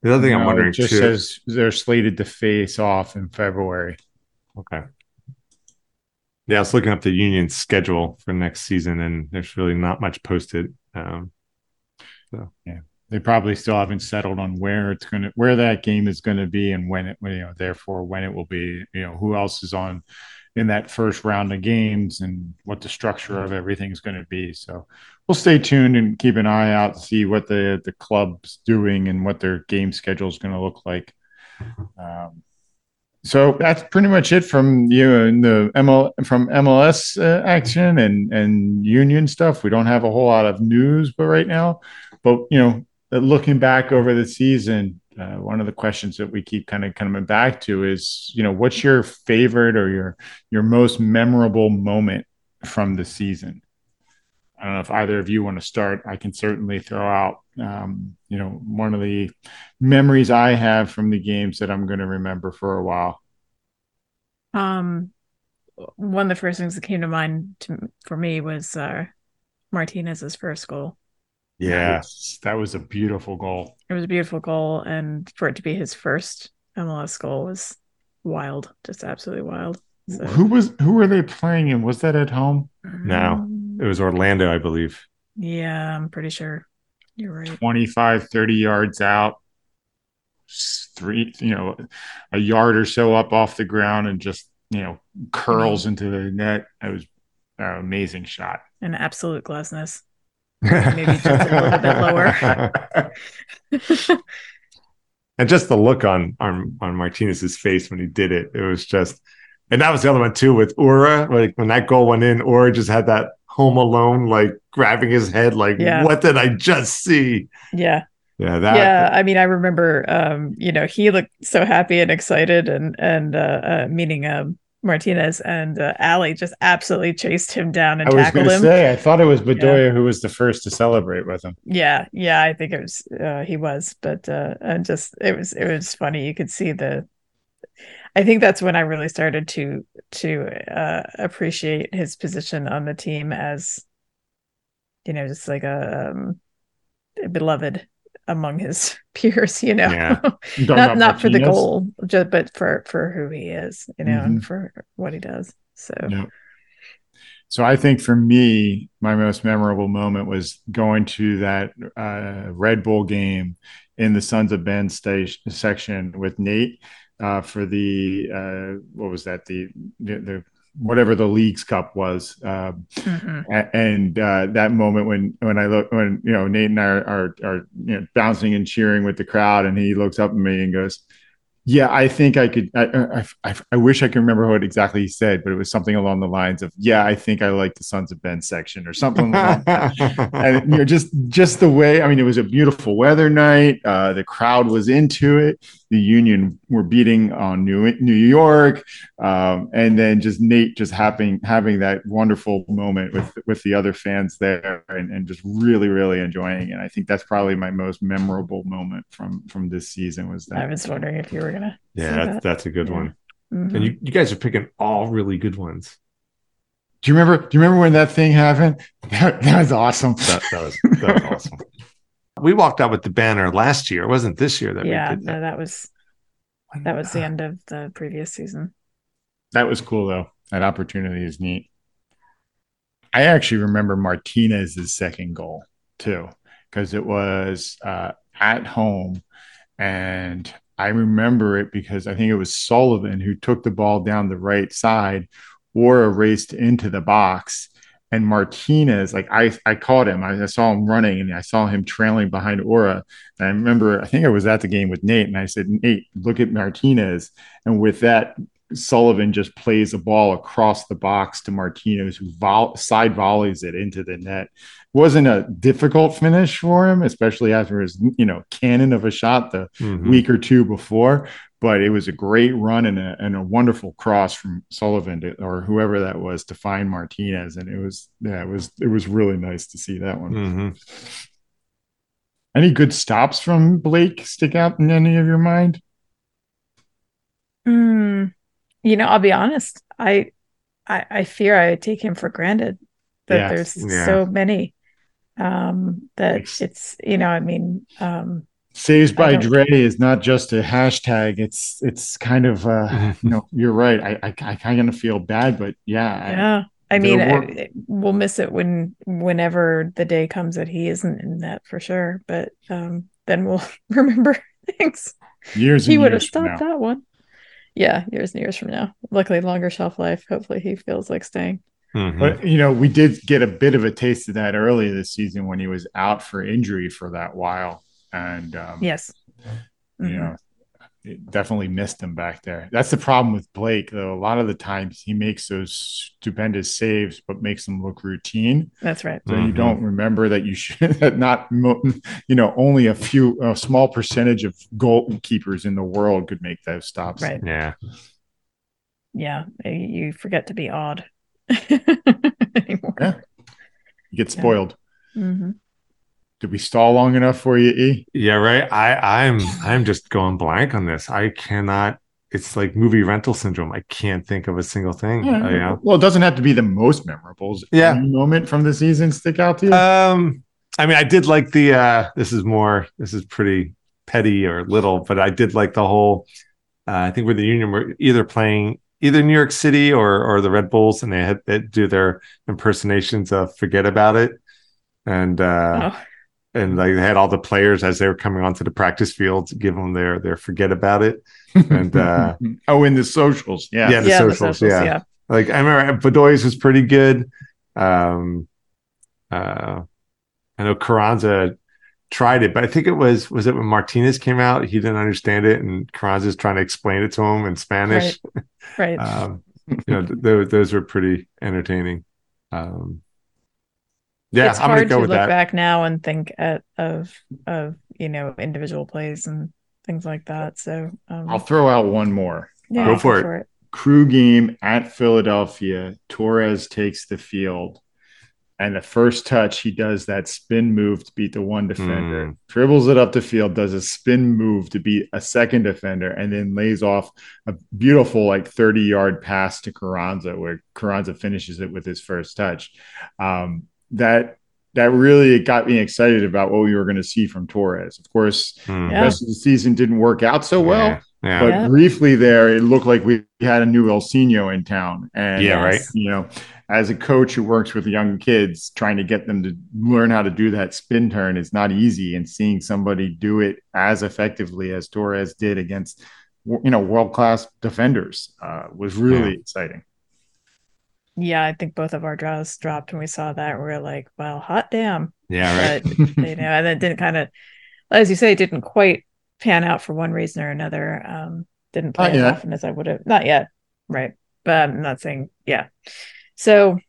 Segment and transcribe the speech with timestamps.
[0.03, 0.99] The other thing I'm wondering it just too.
[0.99, 3.97] says they're slated to face off in February.
[4.57, 4.83] Okay.
[6.47, 10.01] Yeah, I was looking up the union schedule for next season, and there's really not
[10.01, 10.75] much posted.
[10.93, 11.31] Um,
[12.31, 12.79] so yeah,
[13.09, 16.37] They probably still haven't settled on where it's going to where that game is going
[16.37, 19.35] to be and when it you know therefore when it will be you know who
[19.35, 20.03] else is on
[20.55, 24.25] in that first round of games and what the structure of everything is going to
[24.29, 24.53] be.
[24.53, 24.87] So
[25.27, 29.07] we'll stay tuned and keep an eye out to see what the the club's doing
[29.07, 31.13] and what their game schedule is going to look like.
[31.97, 32.43] Um,
[33.25, 38.33] so that's pretty much it from you and the ML from MLS uh, action and
[38.33, 39.63] and union stuff.
[39.63, 41.79] We don't have a whole lot of news, but right now,
[42.21, 46.41] but you know, looking back over the season, uh, one of the questions that we
[46.41, 50.17] keep kind of coming back to is, you know, what's your favorite or your
[50.51, 52.25] your most memorable moment
[52.65, 53.62] from the season?
[54.63, 56.03] I don't know if either of you want to start.
[56.07, 59.29] I can certainly throw out, um, you know, one of the
[59.81, 63.19] memories I have from the games that I'm going to remember for a while.
[64.53, 65.11] Um,
[65.97, 69.05] one of the first things that came to mind to, for me was uh,
[69.73, 70.97] Martinez's first goal.
[71.59, 73.75] Yes, that was a beautiful goal.
[73.89, 77.75] It was a beautiful goal, and for it to be his first MLS goal was
[78.23, 79.81] wild, just absolutely wild.
[80.09, 81.81] So, Who was who were they playing in?
[81.81, 82.69] Was that at home?
[82.83, 83.47] No.
[83.79, 85.01] It was Orlando, I believe.
[85.35, 86.65] yeah, I'm pretty sure
[87.15, 87.57] you're right.
[87.59, 89.35] 25, 30 yards out,
[90.95, 91.77] three, you know,
[92.31, 94.99] a yard or so up off the ground and just, you know,
[95.31, 96.65] curls into the net.
[96.81, 97.05] It was
[97.57, 98.61] an amazing shot.
[98.81, 100.01] An absolute glassness.
[100.61, 103.11] Maybe just a little bit lower.
[105.37, 108.85] and just the look on on on Martinez's face when he did it, it was
[108.85, 109.21] just,
[109.71, 111.29] and that was the other one too with Uhre.
[111.29, 115.31] Like when that goal went in, Uhre just had that home alone, like grabbing his
[115.31, 116.03] head, like Yeah.
[116.03, 117.47] what did I just see?
[117.71, 118.03] yeah,
[118.39, 118.75] Yeah, that.
[118.75, 119.09] yeah.
[119.13, 123.35] I mean, I remember, um, you know, he looked so happy and excited, and and
[123.35, 128.13] uh, uh meeting um Martinez and uh, Ali just absolutely chased him down and I
[128.13, 128.61] was tackled going to him.
[128.61, 131.55] say, I thought it was Bedoya who was the first to celebrate with him.
[131.63, 135.53] Yeah, yeah, I think it was uh, he was, but uh and just it was
[135.53, 136.25] it was funny.
[136.27, 137.07] You could see the
[138.15, 142.93] I think that's when I really started to to uh appreciate his position on the
[142.93, 143.79] team as
[145.05, 146.39] you know, just like a, um,
[147.23, 147.87] a beloved
[148.27, 149.91] among his peers, you know.
[149.91, 150.21] Yeah.
[150.57, 151.41] Not not for the Martinez?
[151.41, 154.43] goal, just but for for who he is, you know, and Mhm.
[154.43, 155.53] for what he does.
[155.75, 156.25] So Yeah.
[157.49, 162.83] So I think for me, my most memorable moment was going to that uh, Red
[162.83, 163.57] Bull game
[163.97, 166.79] in the Sons of Ben station section with Nate
[167.23, 169.45] uh, for the uh, what was that?
[169.45, 169.69] The,
[170.01, 170.43] the the
[170.77, 173.69] whatever the league's cup was um, mhm.
[173.73, 177.07] and uh, that moment when when I look when you know Nate and I are
[177.07, 180.35] are, are you know bouncing and cheering with the crowd and he looks up at
[180.35, 180.99] me and goes
[181.65, 185.01] yeah I think I could I, I, I, I wish I could remember what exactly
[185.01, 187.75] he said but it was something along the lines of yeah I think I like
[187.75, 190.29] the Sons of Ben section or something like that.
[190.33, 193.79] And you know just just the way i mean it was a beautiful weather night
[193.85, 197.79] uh the crowd was into it the union were beating on new
[198.09, 198.75] new york
[199.29, 203.93] um and then just nate just having having that wonderful moment with with the other
[203.93, 208.01] fans there and, and just really really enjoying it i think that's probably my most
[208.01, 210.59] memorable moment from from this season was that.
[210.59, 212.43] I was wondering if you were gonna yeah, that's, that.
[212.43, 212.93] that's a good Yeah.
[212.95, 213.15] one.
[213.53, 213.75] Mhm.
[213.75, 215.85] And you, you guys are picking all really good ones.
[217.03, 218.75] do you remember do you remember when that thing happened
[219.09, 221.59] that, that was awesome That, that was that was awesome.
[222.43, 224.03] We walked out with the banner last year.
[224.03, 225.39] It wasn't this year that yeah, we did no, that.
[225.39, 225.89] that was
[226.83, 228.73] that was the end of the previous season.
[229.53, 230.27] That was cool though.
[230.51, 231.69] That opportunity is neat.
[233.13, 235.63] I actually remember Martinez's second goal
[235.99, 236.29] too,
[236.69, 239.23] because it was uh, at home,
[239.77, 244.27] and I remember it because I think it was Sullivan who took the ball down
[244.27, 245.27] the right side,
[245.73, 247.69] or raced into the box,
[248.13, 250.23] and Martinez, like I, I caught him.
[250.23, 253.01] I, I saw him running, and I saw him trailing behind Uhre.
[253.39, 255.67] And I remember, I think I was at the game with Nate, and I said,
[255.67, 257.31] Nate, look at Martinez,
[257.65, 258.35] and with that
[258.73, 263.75] Sullivan just plays a ball across the box to Martinez, who vol- side volleys it
[263.75, 264.47] into the net.
[264.93, 269.51] Wasn't a difficult finish for him, especially after his you know cannon of a shot
[269.51, 270.07] the Mhm.
[270.07, 271.27] week or two before.
[271.63, 275.41] But it was a great run and a, and a wonderful cross from Sullivan to,
[275.41, 279.07] or whoever that was to find Martinez, and it was yeah, it was it was
[279.07, 280.33] really nice to see that one.
[280.33, 280.77] Mhm.
[282.55, 285.81] Any good stops from Blake stick out in any of your mind?
[287.65, 288.25] Hmm.
[288.83, 289.81] you know, I'll be honest.
[289.99, 290.31] I,
[290.87, 292.79] I, I fear I take him for granted
[293.27, 294.05] that Yeah, there's yeah.
[294.05, 294.73] so many.
[295.37, 300.61] Um, that it's you know, I mean, um, Saves by Dre is not just a
[300.61, 301.37] hashtag.
[301.39, 303.99] It's it's kind of uh, you know you're right.
[304.01, 306.63] I I, I kind of feel bad, but yeah, I- yeah.
[306.91, 311.21] I there mean, I- we'll miss it when whenever the day comes that he isn't
[311.21, 312.21] in that for sure.
[312.27, 314.37] But um, then we'll remember
[314.77, 315.13] things.
[315.55, 317.03] years He would have stopped that one.
[317.75, 318.93] Yeah, years and years from now.
[319.09, 320.25] Luckily, longer shelf life.
[320.29, 321.61] Hopefully, he feels like staying.
[321.95, 322.19] Mhm.
[322.19, 325.11] But you know, we did get a bit of a taste of that earlier this
[325.11, 327.83] season when he was out for injury for that while,
[328.13, 329.11] and um, Yes.
[329.99, 330.19] you Mhm.
[330.19, 330.35] know,
[331.03, 332.69] it definitely missed him back there.
[332.71, 334.13] That's the problem with Blake, though.
[334.13, 338.71] A lot of the times he makes those stupendous saves, but makes them look routine.
[338.81, 339.21] That's right.
[339.27, 339.55] So you Mhm.
[339.57, 344.43] don't remember that you should that not you know only a few a small percentage
[344.45, 347.21] of goalkeepers in the world could make those stops.
[347.21, 347.41] Right.
[347.43, 347.73] yeah.
[349.13, 351.05] Yeah, you forget to be odd
[351.49, 352.95] anymore.
[352.99, 353.13] Yeah.
[354.11, 354.75] You get spoiled.
[355.13, 355.51] hmm
[356.43, 358.05] Did we stall long enough for you, E?
[358.13, 358.69] Yeah, right.
[358.69, 361.09] I I'm I'm just going blank on this.
[361.09, 361.99] I cannot.
[362.31, 363.71] It's like movie rental syndrome.
[363.71, 365.23] I can't think of a single thing.
[365.23, 365.79] you know?
[365.81, 367.57] Well, it doesn't have to be the most memorable.
[367.71, 367.93] Yeah.
[367.93, 369.71] moment from the season stick out to you?
[369.73, 370.43] Um,
[370.77, 371.75] I mean, I did like the.
[371.75, 372.87] uh This is more.
[372.97, 373.73] This is pretty
[374.05, 376.27] petty or little, but I did like the whole.
[376.85, 380.41] Uh, I think where the Union were either playing either New York City or or
[380.41, 384.31] the Red Bulls, and they had they do their impersonations of "Forget About It,"
[385.05, 386.01] and uh Oh,
[386.53, 389.55] and they had all the players as they were coming onto the practice field to
[389.55, 391.23] give them their their "Forget About It."
[391.55, 392.37] and, uh,
[392.67, 393.89] oh, in the socials, yeah.
[393.89, 394.83] Yeah, the yeah, the socials, socials, yeah.
[394.83, 395.01] yeah.
[395.29, 397.31] like I remember Bedoy's was pretty good.
[397.75, 398.47] Um,
[399.31, 399.81] uh,
[400.57, 401.57] I know Carranza
[402.11, 404.97] tried it, but I think it was was it when Martinez came out, he didn't
[404.97, 408.19] understand it, and Carranza's trying to explain it to him in Spanish.
[408.77, 408.99] Right.
[408.99, 412.03] Um, you know, th- those those were pretty entertaining.
[412.51, 413.01] Um,
[414.37, 415.27] yeah, it's I'm gonna hard go to with look that.
[415.27, 417.13] back now and think at, of
[417.47, 419.53] of you know individual plays and
[419.85, 420.57] things like that.
[420.59, 422.49] So um, I'll throw out one more.
[422.69, 423.47] yeah, Go for it.
[423.71, 425.95] Crew game at Philadelphia.
[426.09, 427.79] Torres takes the field.
[428.59, 432.37] And the first touch, he does that spin move to beat the one defender, Mm.
[432.47, 436.31] dribbles it up the field, does a spin move to beat a second defender, and
[436.31, 437.09] then lays off
[437.47, 442.37] a beautiful, like 30 yard pass to Carranza, where Carranza finishes it with his first
[442.37, 442.71] touch.
[443.19, 444.37] Um, that
[444.75, 447.99] that really got me excited about what we were going to see from Torres.
[447.99, 448.89] Of course, Mm.
[448.89, 450.87] the rest of the season didn't work out so well.
[450.87, 451.39] Yeah, yeah.
[451.41, 451.67] But Yeah.
[451.67, 455.11] briefly there, it looked like we had a new Ilsinho in town.
[455.13, 455.79] And Yeah, right.
[455.93, 456.27] You know,
[456.69, 460.23] as a coach who works with young kids, trying to get them to learn how
[460.23, 462.15] to do that spin turn is not easy.
[462.15, 466.03] And seeing somebody do it as effectively as Torres did against,
[466.45, 469.83] you know, world class defenders uh, was really exciting.
[471.15, 473.57] Yeah, I think both of our draws dropped when we saw that.
[473.57, 475.83] We are like, "Well, hot damn!" yeah, right.
[475.83, 477.29] But you know, and it didn't kind of,
[477.91, 479.05] as you say, it didn't quite
[479.39, 481.05] pan out for one reason or another.
[481.05, 482.33] Um, didn't play Not as yet.
[482.33, 483.05] often as I would have.
[483.05, 483.47] Not yet,
[483.87, 484.13] right?
[484.43, 485.67] But I'm not saying, yeah.
[486.35, 486.79] So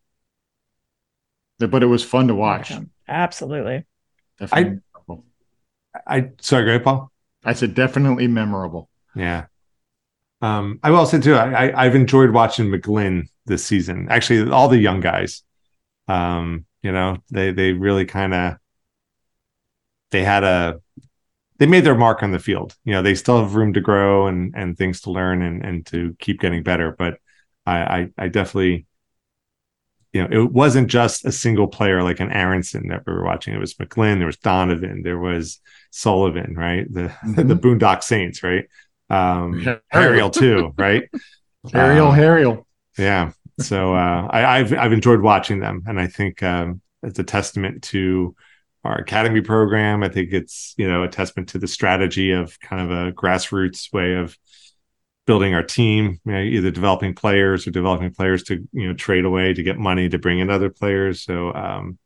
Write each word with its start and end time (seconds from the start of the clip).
but 1.58 1.82
it 1.82 1.86
was 1.86 2.04
fun 2.04 2.28
to 2.28 2.34
watch. 2.34 2.72
absolutely. 3.08 3.84
Definitely 4.38 4.80
memorable. 4.94 5.24
I 6.06 6.30
sorry, 6.40 6.64
go 6.64 6.70
ahead, 6.70 6.84
Paul. 6.84 7.12
I 7.44 7.52
said 7.52 7.74
definitely 7.74 8.26
memorable. 8.26 8.88
Yeah. 9.14 9.46
Um, 10.42 10.80
I 10.82 10.90
will 10.90 11.06
say 11.06 11.20
too, 11.20 11.34
I, 11.34 11.68
I 11.68 11.84
I've 11.84 11.94
enjoyed 11.94 12.30
watching 12.30 12.66
McGlynn 12.66 13.28
this 13.46 13.64
season. 13.64 14.08
Actually, 14.10 14.50
all 14.50 14.68
the 14.68 14.78
young 14.78 15.00
guys. 15.00 15.42
Um, 16.08 16.66
you 16.82 16.92
know, 16.92 17.18
they 17.30 17.52
they 17.52 17.72
really 17.72 18.06
kind 18.06 18.34
of 18.34 18.56
they 20.10 20.24
had 20.24 20.44
a 20.44 20.80
they 21.58 21.66
made 21.66 21.84
their 21.84 21.96
mark 21.96 22.22
on 22.22 22.32
the 22.32 22.38
field. 22.38 22.76
You 22.84 22.94
know, 22.94 23.02
they 23.02 23.14
still 23.14 23.40
have 23.40 23.54
room 23.54 23.74
to 23.74 23.82
grow 23.82 24.26
and 24.26 24.54
and 24.56 24.76
things 24.76 25.02
to 25.02 25.10
learn 25.10 25.42
and 25.42 25.64
and 25.64 25.86
to 25.88 26.16
keep 26.20 26.40
getting 26.40 26.64
better. 26.64 26.94
But 26.98 27.18
I 27.66 27.78
I, 27.80 28.10
I 28.18 28.28
definitely 28.28 28.86
you 30.12 30.22
know, 30.22 30.42
it 30.44 30.52
wasn't 30.52 30.88
just 30.88 31.24
a 31.24 31.32
single 31.32 31.66
player 31.66 32.02
like 32.02 32.20
an 32.20 32.30
Aaronson 32.30 32.88
that 32.88 33.02
we 33.06 33.12
were 33.12 33.24
watching. 33.24 33.52
It 33.54 33.58
was 33.58 33.74
McGlynn, 33.74 34.18
there 34.18 34.26
was 34.26 34.36
Donovan, 34.36 35.02
there 35.02 35.18
was 35.18 35.60
Sullivan, 35.90 36.54
right? 36.56 36.86
The 36.92 37.12
the 37.36 37.54
Mhm. 37.54 37.56
Boondock 37.56 38.02
Saints, 38.02 38.42
right? 38.42 38.66
Um 39.10 39.72
Harriel. 39.90 40.24
Harriel 40.24 40.30
too, 40.30 40.72
right? 40.78 41.04
Ariel, 41.74 42.12
Um, 42.12 42.14
Ariel. 42.14 42.66
Yeah. 42.98 43.32
So 43.60 43.94
uh, 43.94 44.28
I, 44.30 44.58
I've 44.58 44.72
I've 44.72 44.92
enjoyed 44.92 45.20
watching 45.20 45.60
them, 45.60 45.84
and 45.86 46.00
I 46.00 46.06
think 46.06 46.42
um, 46.42 46.80
it's 47.02 47.18
a 47.18 47.24
testament 47.24 47.82
to 47.84 48.34
our 48.82 48.98
academy 48.98 49.40
program. 49.40 50.02
I 50.02 50.08
think 50.08 50.32
it's 50.32 50.74
you 50.76 50.88
know 50.88 51.02
a 51.02 51.08
testament 51.08 51.50
to 51.50 51.58
the 51.58 51.68
strategy 51.68 52.32
of 52.32 52.58
kind 52.60 52.82
of 52.82 52.90
a 52.90 53.12
grassroots 53.12 53.92
way 53.92 54.14
of 54.14 54.36
building 55.26 55.54
our 55.54 55.62
team. 55.62 56.20
You 56.24 56.32
know, 56.32 56.40
either 56.40 56.70
developing 56.70 57.14
players 57.14 57.66
or 57.66 57.70
developing 57.70 58.12
players 58.12 58.42
to 58.44 58.66
you 58.72 58.88
know 58.88 58.94
trade 58.94 59.24
away 59.24 59.54
to 59.54 59.62
get 59.62 59.78
money 59.78 60.08
to 60.08 60.18
bring 60.18 60.40
in 60.40 60.50
other 60.50 60.70
players. 60.70 61.22
So 61.22 61.52
um, 61.54 61.98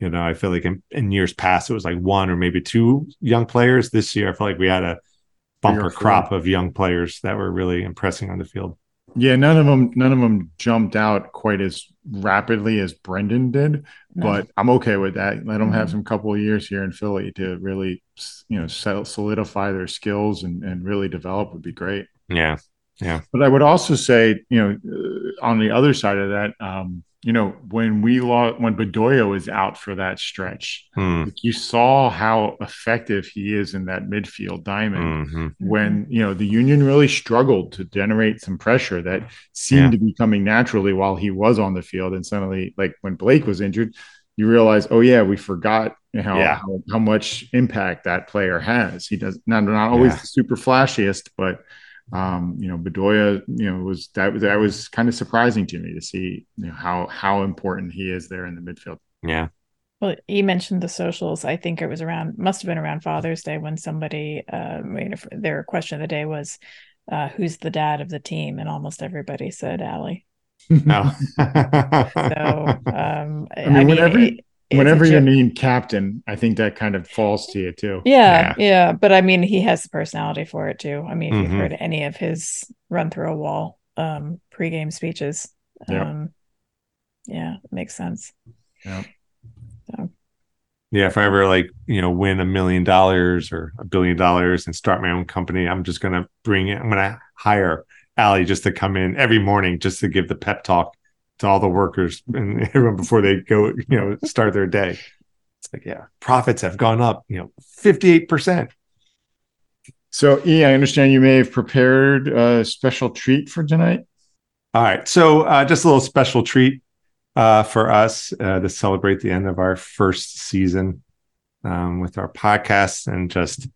you 0.00 0.10
know, 0.10 0.22
I 0.22 0.34
feel 0.34 0.50
like 0.50 0.64
in, 0.64 0.82
in 0.90 1.12
years 1.12 1.32
past 1.32 1.70
it 1.70 1.74
was 1.74 1.84
like 1.84 1.98
one 1.98 2.28
or 2.28 2.36
maybe 2.36 2.60
two 2.60 3.08
young 3.20 3.46
players. 3.46 3.90
This 3.90 4.16
year, 4.16 4.30
I 4.30 4.32
feel 4.32 4.48
like 4.48 4.58
we 4.58 4.66
had 4.66 4.82
a 4.82 4.98
bumper 5.60 5.90
crop 5.90 6.32
of 6.32 6.46
young 6.48 6.72
players 6.72 7.20
that 7.20 7.36
were 7.36 7.50
really 7.50 7.84
impressing 7.84 8.28
on 8.28 8.38
the 8.38 8.44
field. 8.44 8.76
Yeah, 9.14 9.36
none 9.36 9.56
of 9.58 9.66
them 9.66 9.90
none 9.94 10.12
of 10.12 10.20
them 10.20 10.50
jumped 10.58 10.96
out 10.96 11.32
quite 11.32 11.60
as 11.60 11.84
rapidly 12.10 12.80
as 12.80 12.94
Brenden 12.94 13.52
did, 13.52 13.84
No. 14.14 14.22
but 14.26 14.48
I'm 14.56 14.70
okay 14.70 14.96
with 14.96 15.14
that. 15.14 15.44
Let 15.46 15.58
them 15.58 15.70
have 15.72 15.88
Mhm. 15.88 15.90
some 15.92 16.04
couple 16.04 16.34
of 16.34 16.40
years 16.40 16.66
here 16.66 16.82
in 16.82 16.92
Philly 16.92 17.30
to 17.32 17.58
really, 17.58 18.02
you 18.48 18.60
know, 18.60 18.66
settle, 18.66 19.04
solidify 19.04 19.72
their 19.72 19.86
skills 19.86 20.42
and, 20.42 20.64
and 20.64 20.84
really 20.84 21.08
develop 21.08 21.52
would 21.52 21.62
be 21.62 21.72
great. 21.72 22.06
Yeah, 22.28 22.56
yeah. 23.00 23.20
But 23.32 23.42
I 23.42 23.48
would 23.48 23.62
also 23.62 23.94
say, 23.94 24.40
you 24.50 24.58
know, 24.58 24.78
uh, 25.40 25.44
on 25.46 25.58
the 25.60 25.70
other 25.70 25.94
side 25.94 26.18
of 26.18 26.30
that, 26.30 26.54
um, 26.60 27.04
you 27.24 27.32
know, 27.32 27.50
when 27.70 28.02
we 28.02 28.18
lost, 28.20 28.60
when 28.60 28.74
Bedoya 28.76 29.28
was 29.28 29.48
out 29.48 29.78
for 29.78 29.94
that 29.94 30.18
stretch, 30.18 30.88
Hmm. 30.94 31.24
like, 31.24 31.44
you 31.44 31.52
saw 31.52 32.10
how 32.10 32.56
effective 32.60 33.26
he 33.26 33.54
is 33.54 33.74
in 33.74 33.84
that 33.84 34.08
midfield 34.10 34.64
diamond. 34.64 35.28
Mhm. 35.28 35.54
When 35.60 36.06
you 36.10 36.20
know 36.20 36.34
the 36.34 36.46
Union 36.46 36.82
really 36.82 37.08
struggled 37.08 37.72
to 37.74 37.84
generate 37.84 38.40
some 38.40 38.58
pressure 38.58 39.02
that 39.02 39.30
seemed 39.52 39.92
Yeah. 39.92 39.98
to 39.98 40.04
be 40.04 40.14
coming 40.14 40.42
naturally 40.42 40.92
while 40.92 41.14
he 41.16 41.30
was 41.30 41.58
on 41.60 41.74
the 41.74 41.82
field, 41.82 42.12
and 42.14 42.26
suddenly, 42.26 42.74
like 42.76 42.94
when 43.02 43.14
Blake 43.14 43.46
was 43.46 43.60
injured, 43.60 43.94
you 44.36 44.48
realize, 44.48 44.88
oh 44.90 45.00
yeah, 45.00 45.22
we 45.22 45.36
forgot 45.36 45.94
how 46.20 46.38
Yeah. 46.38 46.56
how, 46.56 46.82
how 46.90 46.98
much 46.98 47.44
impact 47.52 48.04
that 48.04 48.26
player 48.28 48.58
has. 48.58 49.06
He 49.06 49.16
does 49.16 49.38
not 49.46 49.62
not 49.64 49.90
always 49.92 50.12
Yeah. 50.12 50.18
the 50.22 50.26
super 50.26 50.56
flashiest, 50.56 51.30
but 51.38 51.60
um, 52.12 52.56
you 52.58 52.68
know, 52.68 52.78
Bedoya, 52.78 53.42
you 53.46 53.70
know, 53.70 53.82
was 53.84 54.08
that 54.14 54.38
that 54.40 54.56
was 54.56 54.88
kind 54.88 55.08
of 55.08 55.14
surprising 55.14 55.66
to 55.68 55.78
me 55.78 55.94
to 55.94 56.00
see 56.00 56.46
you 56.56 56.66
know 56.66 56.72
how 56.72 57.06
how 57.06 57.42
important 57.42 57.92
he 57.92 58.10
is 58.10 58.28
there 58.28 58.46
in 58.46 58.54
the 58.54 58.60
midfield. 58.60 58.98
Yeah. 59.22 59.48
Well, 60.00 60.16
you 60.26 60.42
mentioned 60.42 60.82
the 60.82 60.88
socials. 60.88 61.44
I 61.44 61.56
think 61.56 61.80
it 61.80 61.86
was 61.86 62.02
around, 62.02 62.36
must 62.36 62.62
have 62.62 62.66
been 62.66 62.76
around 62.78 63.04
Father's 63.04 63.42
Day 63.44 63.56
when 63.58 63.76
somebody 63.76 64.42
uh, 64.52 64.80
made 64.84 65.14
a, 65.14 65.38
their 65.38 65.62
question 65.62 65.96
of 65.96 66.00
the 66.00 66.08
day 66.08 66.24
was, 66.24 66.58
uh, 67.10 67.28
"Who's 67.28 67.58
the 67.58 67.70
dad 67.70 68.00
of 68.00 68.08
the 68.08 68.18
team?" 68.18 68.58
And 68.58 68.68
almost 68.68 69.02
everybody 69.02 69.50
said 69.52 69.80
Allie. 69.80 70.26
No. 70.68 71.10
So, 72.14 72.78
um, 72.86 73.48
I, 73.56 73.68
mean, 73.68 73.86
whenever- 73.88 74.18
it- 74.18 74.32
it's 74.34 74.40
a 74.40 74.44
Whenever 74.72 75.04
you're 75.04 75.20
named 75.20 75.56
captain, 75.56 76.22
I 76.26 76.36
think 76.36 76.56
that 76.56 76.76
kind 76.76 76.94
of 76.94 77.08
falls 77.08 77.46
to 77.48 77.58
you 77.60 77.72
too. 77.72 78.02
Yeah, 78.04 78.54
yeah, 78.58 78.92
but 78.92 79.12
I 79.12 79.20
mean, 79.20 79.42
he 79.42 79.60
has 79.62 79.82
the 79.82 79.88
personality 79.88 80.44
for 80.44 80.68
it 80.68 80.78
too. 80.78 81.04
I 81.08 81.14
mean, 81.14 81.32
if 81.32 81.38
Mhm. 81.38 81.42
you've 81.42 81.52
heard 81.52 81.76
any 81.78 82.04
of 82.04 82.16
his 82.16 82.64
run 82.88 83.10
through 83.10 83.32
a 83.32 83.36
wall 83.36 83.78
um 83.96 84.40
pregame 84.54 84.92
speeches, 84.92 85.48
Yeah. 85.88 86.00
um, 86.04 86.30
yeah, 87.26 87.56
it 87.62 87.72
makes 87.72 87.94
sense. 87.94 88.32
yeah, 88.84 89.02
Yeah. 90.90 91.06
if 91.06 91.16
I 91.16 91.24
ever 91.24 91.46
like, 91.46 91.70
you 91.86 92.00
know, 92.02 92.10
win 92.10 92.40
a 92.40 92.44
million 92.44 92.84
dollars 92.84 93.52
or 93.52 93.72
a 93.78 93.84
billion 93.84 94.16
dollars 94.16 94.66
and 94.66 94.74
start 94.76 95.02
my 95.02 95.10
own 95.10 95.24
company, 95.24 95.68
I'm 95.68 95.84
just 95.84 96.00
gonna 96.00 96.28
bring 96.44 96.68
it, 96.68 96.78
I'm 96.80 96.88
gonna 96.88 97.20
hire 97.36 97.84
Allie 98.16 98.44
just 98.44 98.64
to 98.64 98.72
come 98.72 98.96
in 98.96 99.16
every 99.16 99.38
morning 99.38 99.78
just 99.78 100.00
to 100.00 100.08
give 100.08 100.28
the 100.28 100.34
pep 100.34 100.64
talk 100.64 100.94
to 101.42 101.48
all 101.48 101.60
the 101.60 101.68
workers 101.68 102.22
and 102.32 102.62
everyone 102.74 102.96
before 102.96 103.20
they 103.20 103.40
go, 103.40 103.66
you 103.68 103.84
know, 103.90 104.16
start 104.24 104.52
their 104.54 104.66
day. 104.66 104.90
It's 105.60 105.72
like, 105.72 105.84
yeah, 105.84 106.06
profits 106.20 106.62
have 106.62 106.76
gone 106.76 107.00
up, 107.00 107.24
you 107.28 107.38
know, 107.38 107.52
58%. 107.78 108.70
So, 110.10 110.42
E, 110.46 110.64
I 110.64 110.74
understand 110.74 111.12
you 111.12 111.20
may 111.20 111.36
have 111.36 111.50
prepared 111.52 112.28
a 112.28 112.64
special 112.64 113.10
treat 113.10 113.48
for 113.48 113.64
tonight. 113.64 114.00
All 114.74 114.82
right. 114.82 115.06
So 115.08 115.42
uh, 115.42 115.64
just 115.64 115.84
a 115.84 115.88
little 115.88 116.00
special 116.00 116.42
treat 116.42 116.82
uh, 117.36 117.62
for 117.62 117.90
us 117.90 118.32
uh, 118.38 118.60
to 118.60 118.68
celebrate 118.68 119.20
the 119.20 119.30
end 119.30 119.48
of 119.48 119.58
our 119.58 119.76
first 119.76 120.38
season 120.38 121.02
um, 121.64 122.00
with 122.00 122.18
our 122.18 122.28
podcast 122.28 123.06
and 123.06 123.30
just 123.30 123.68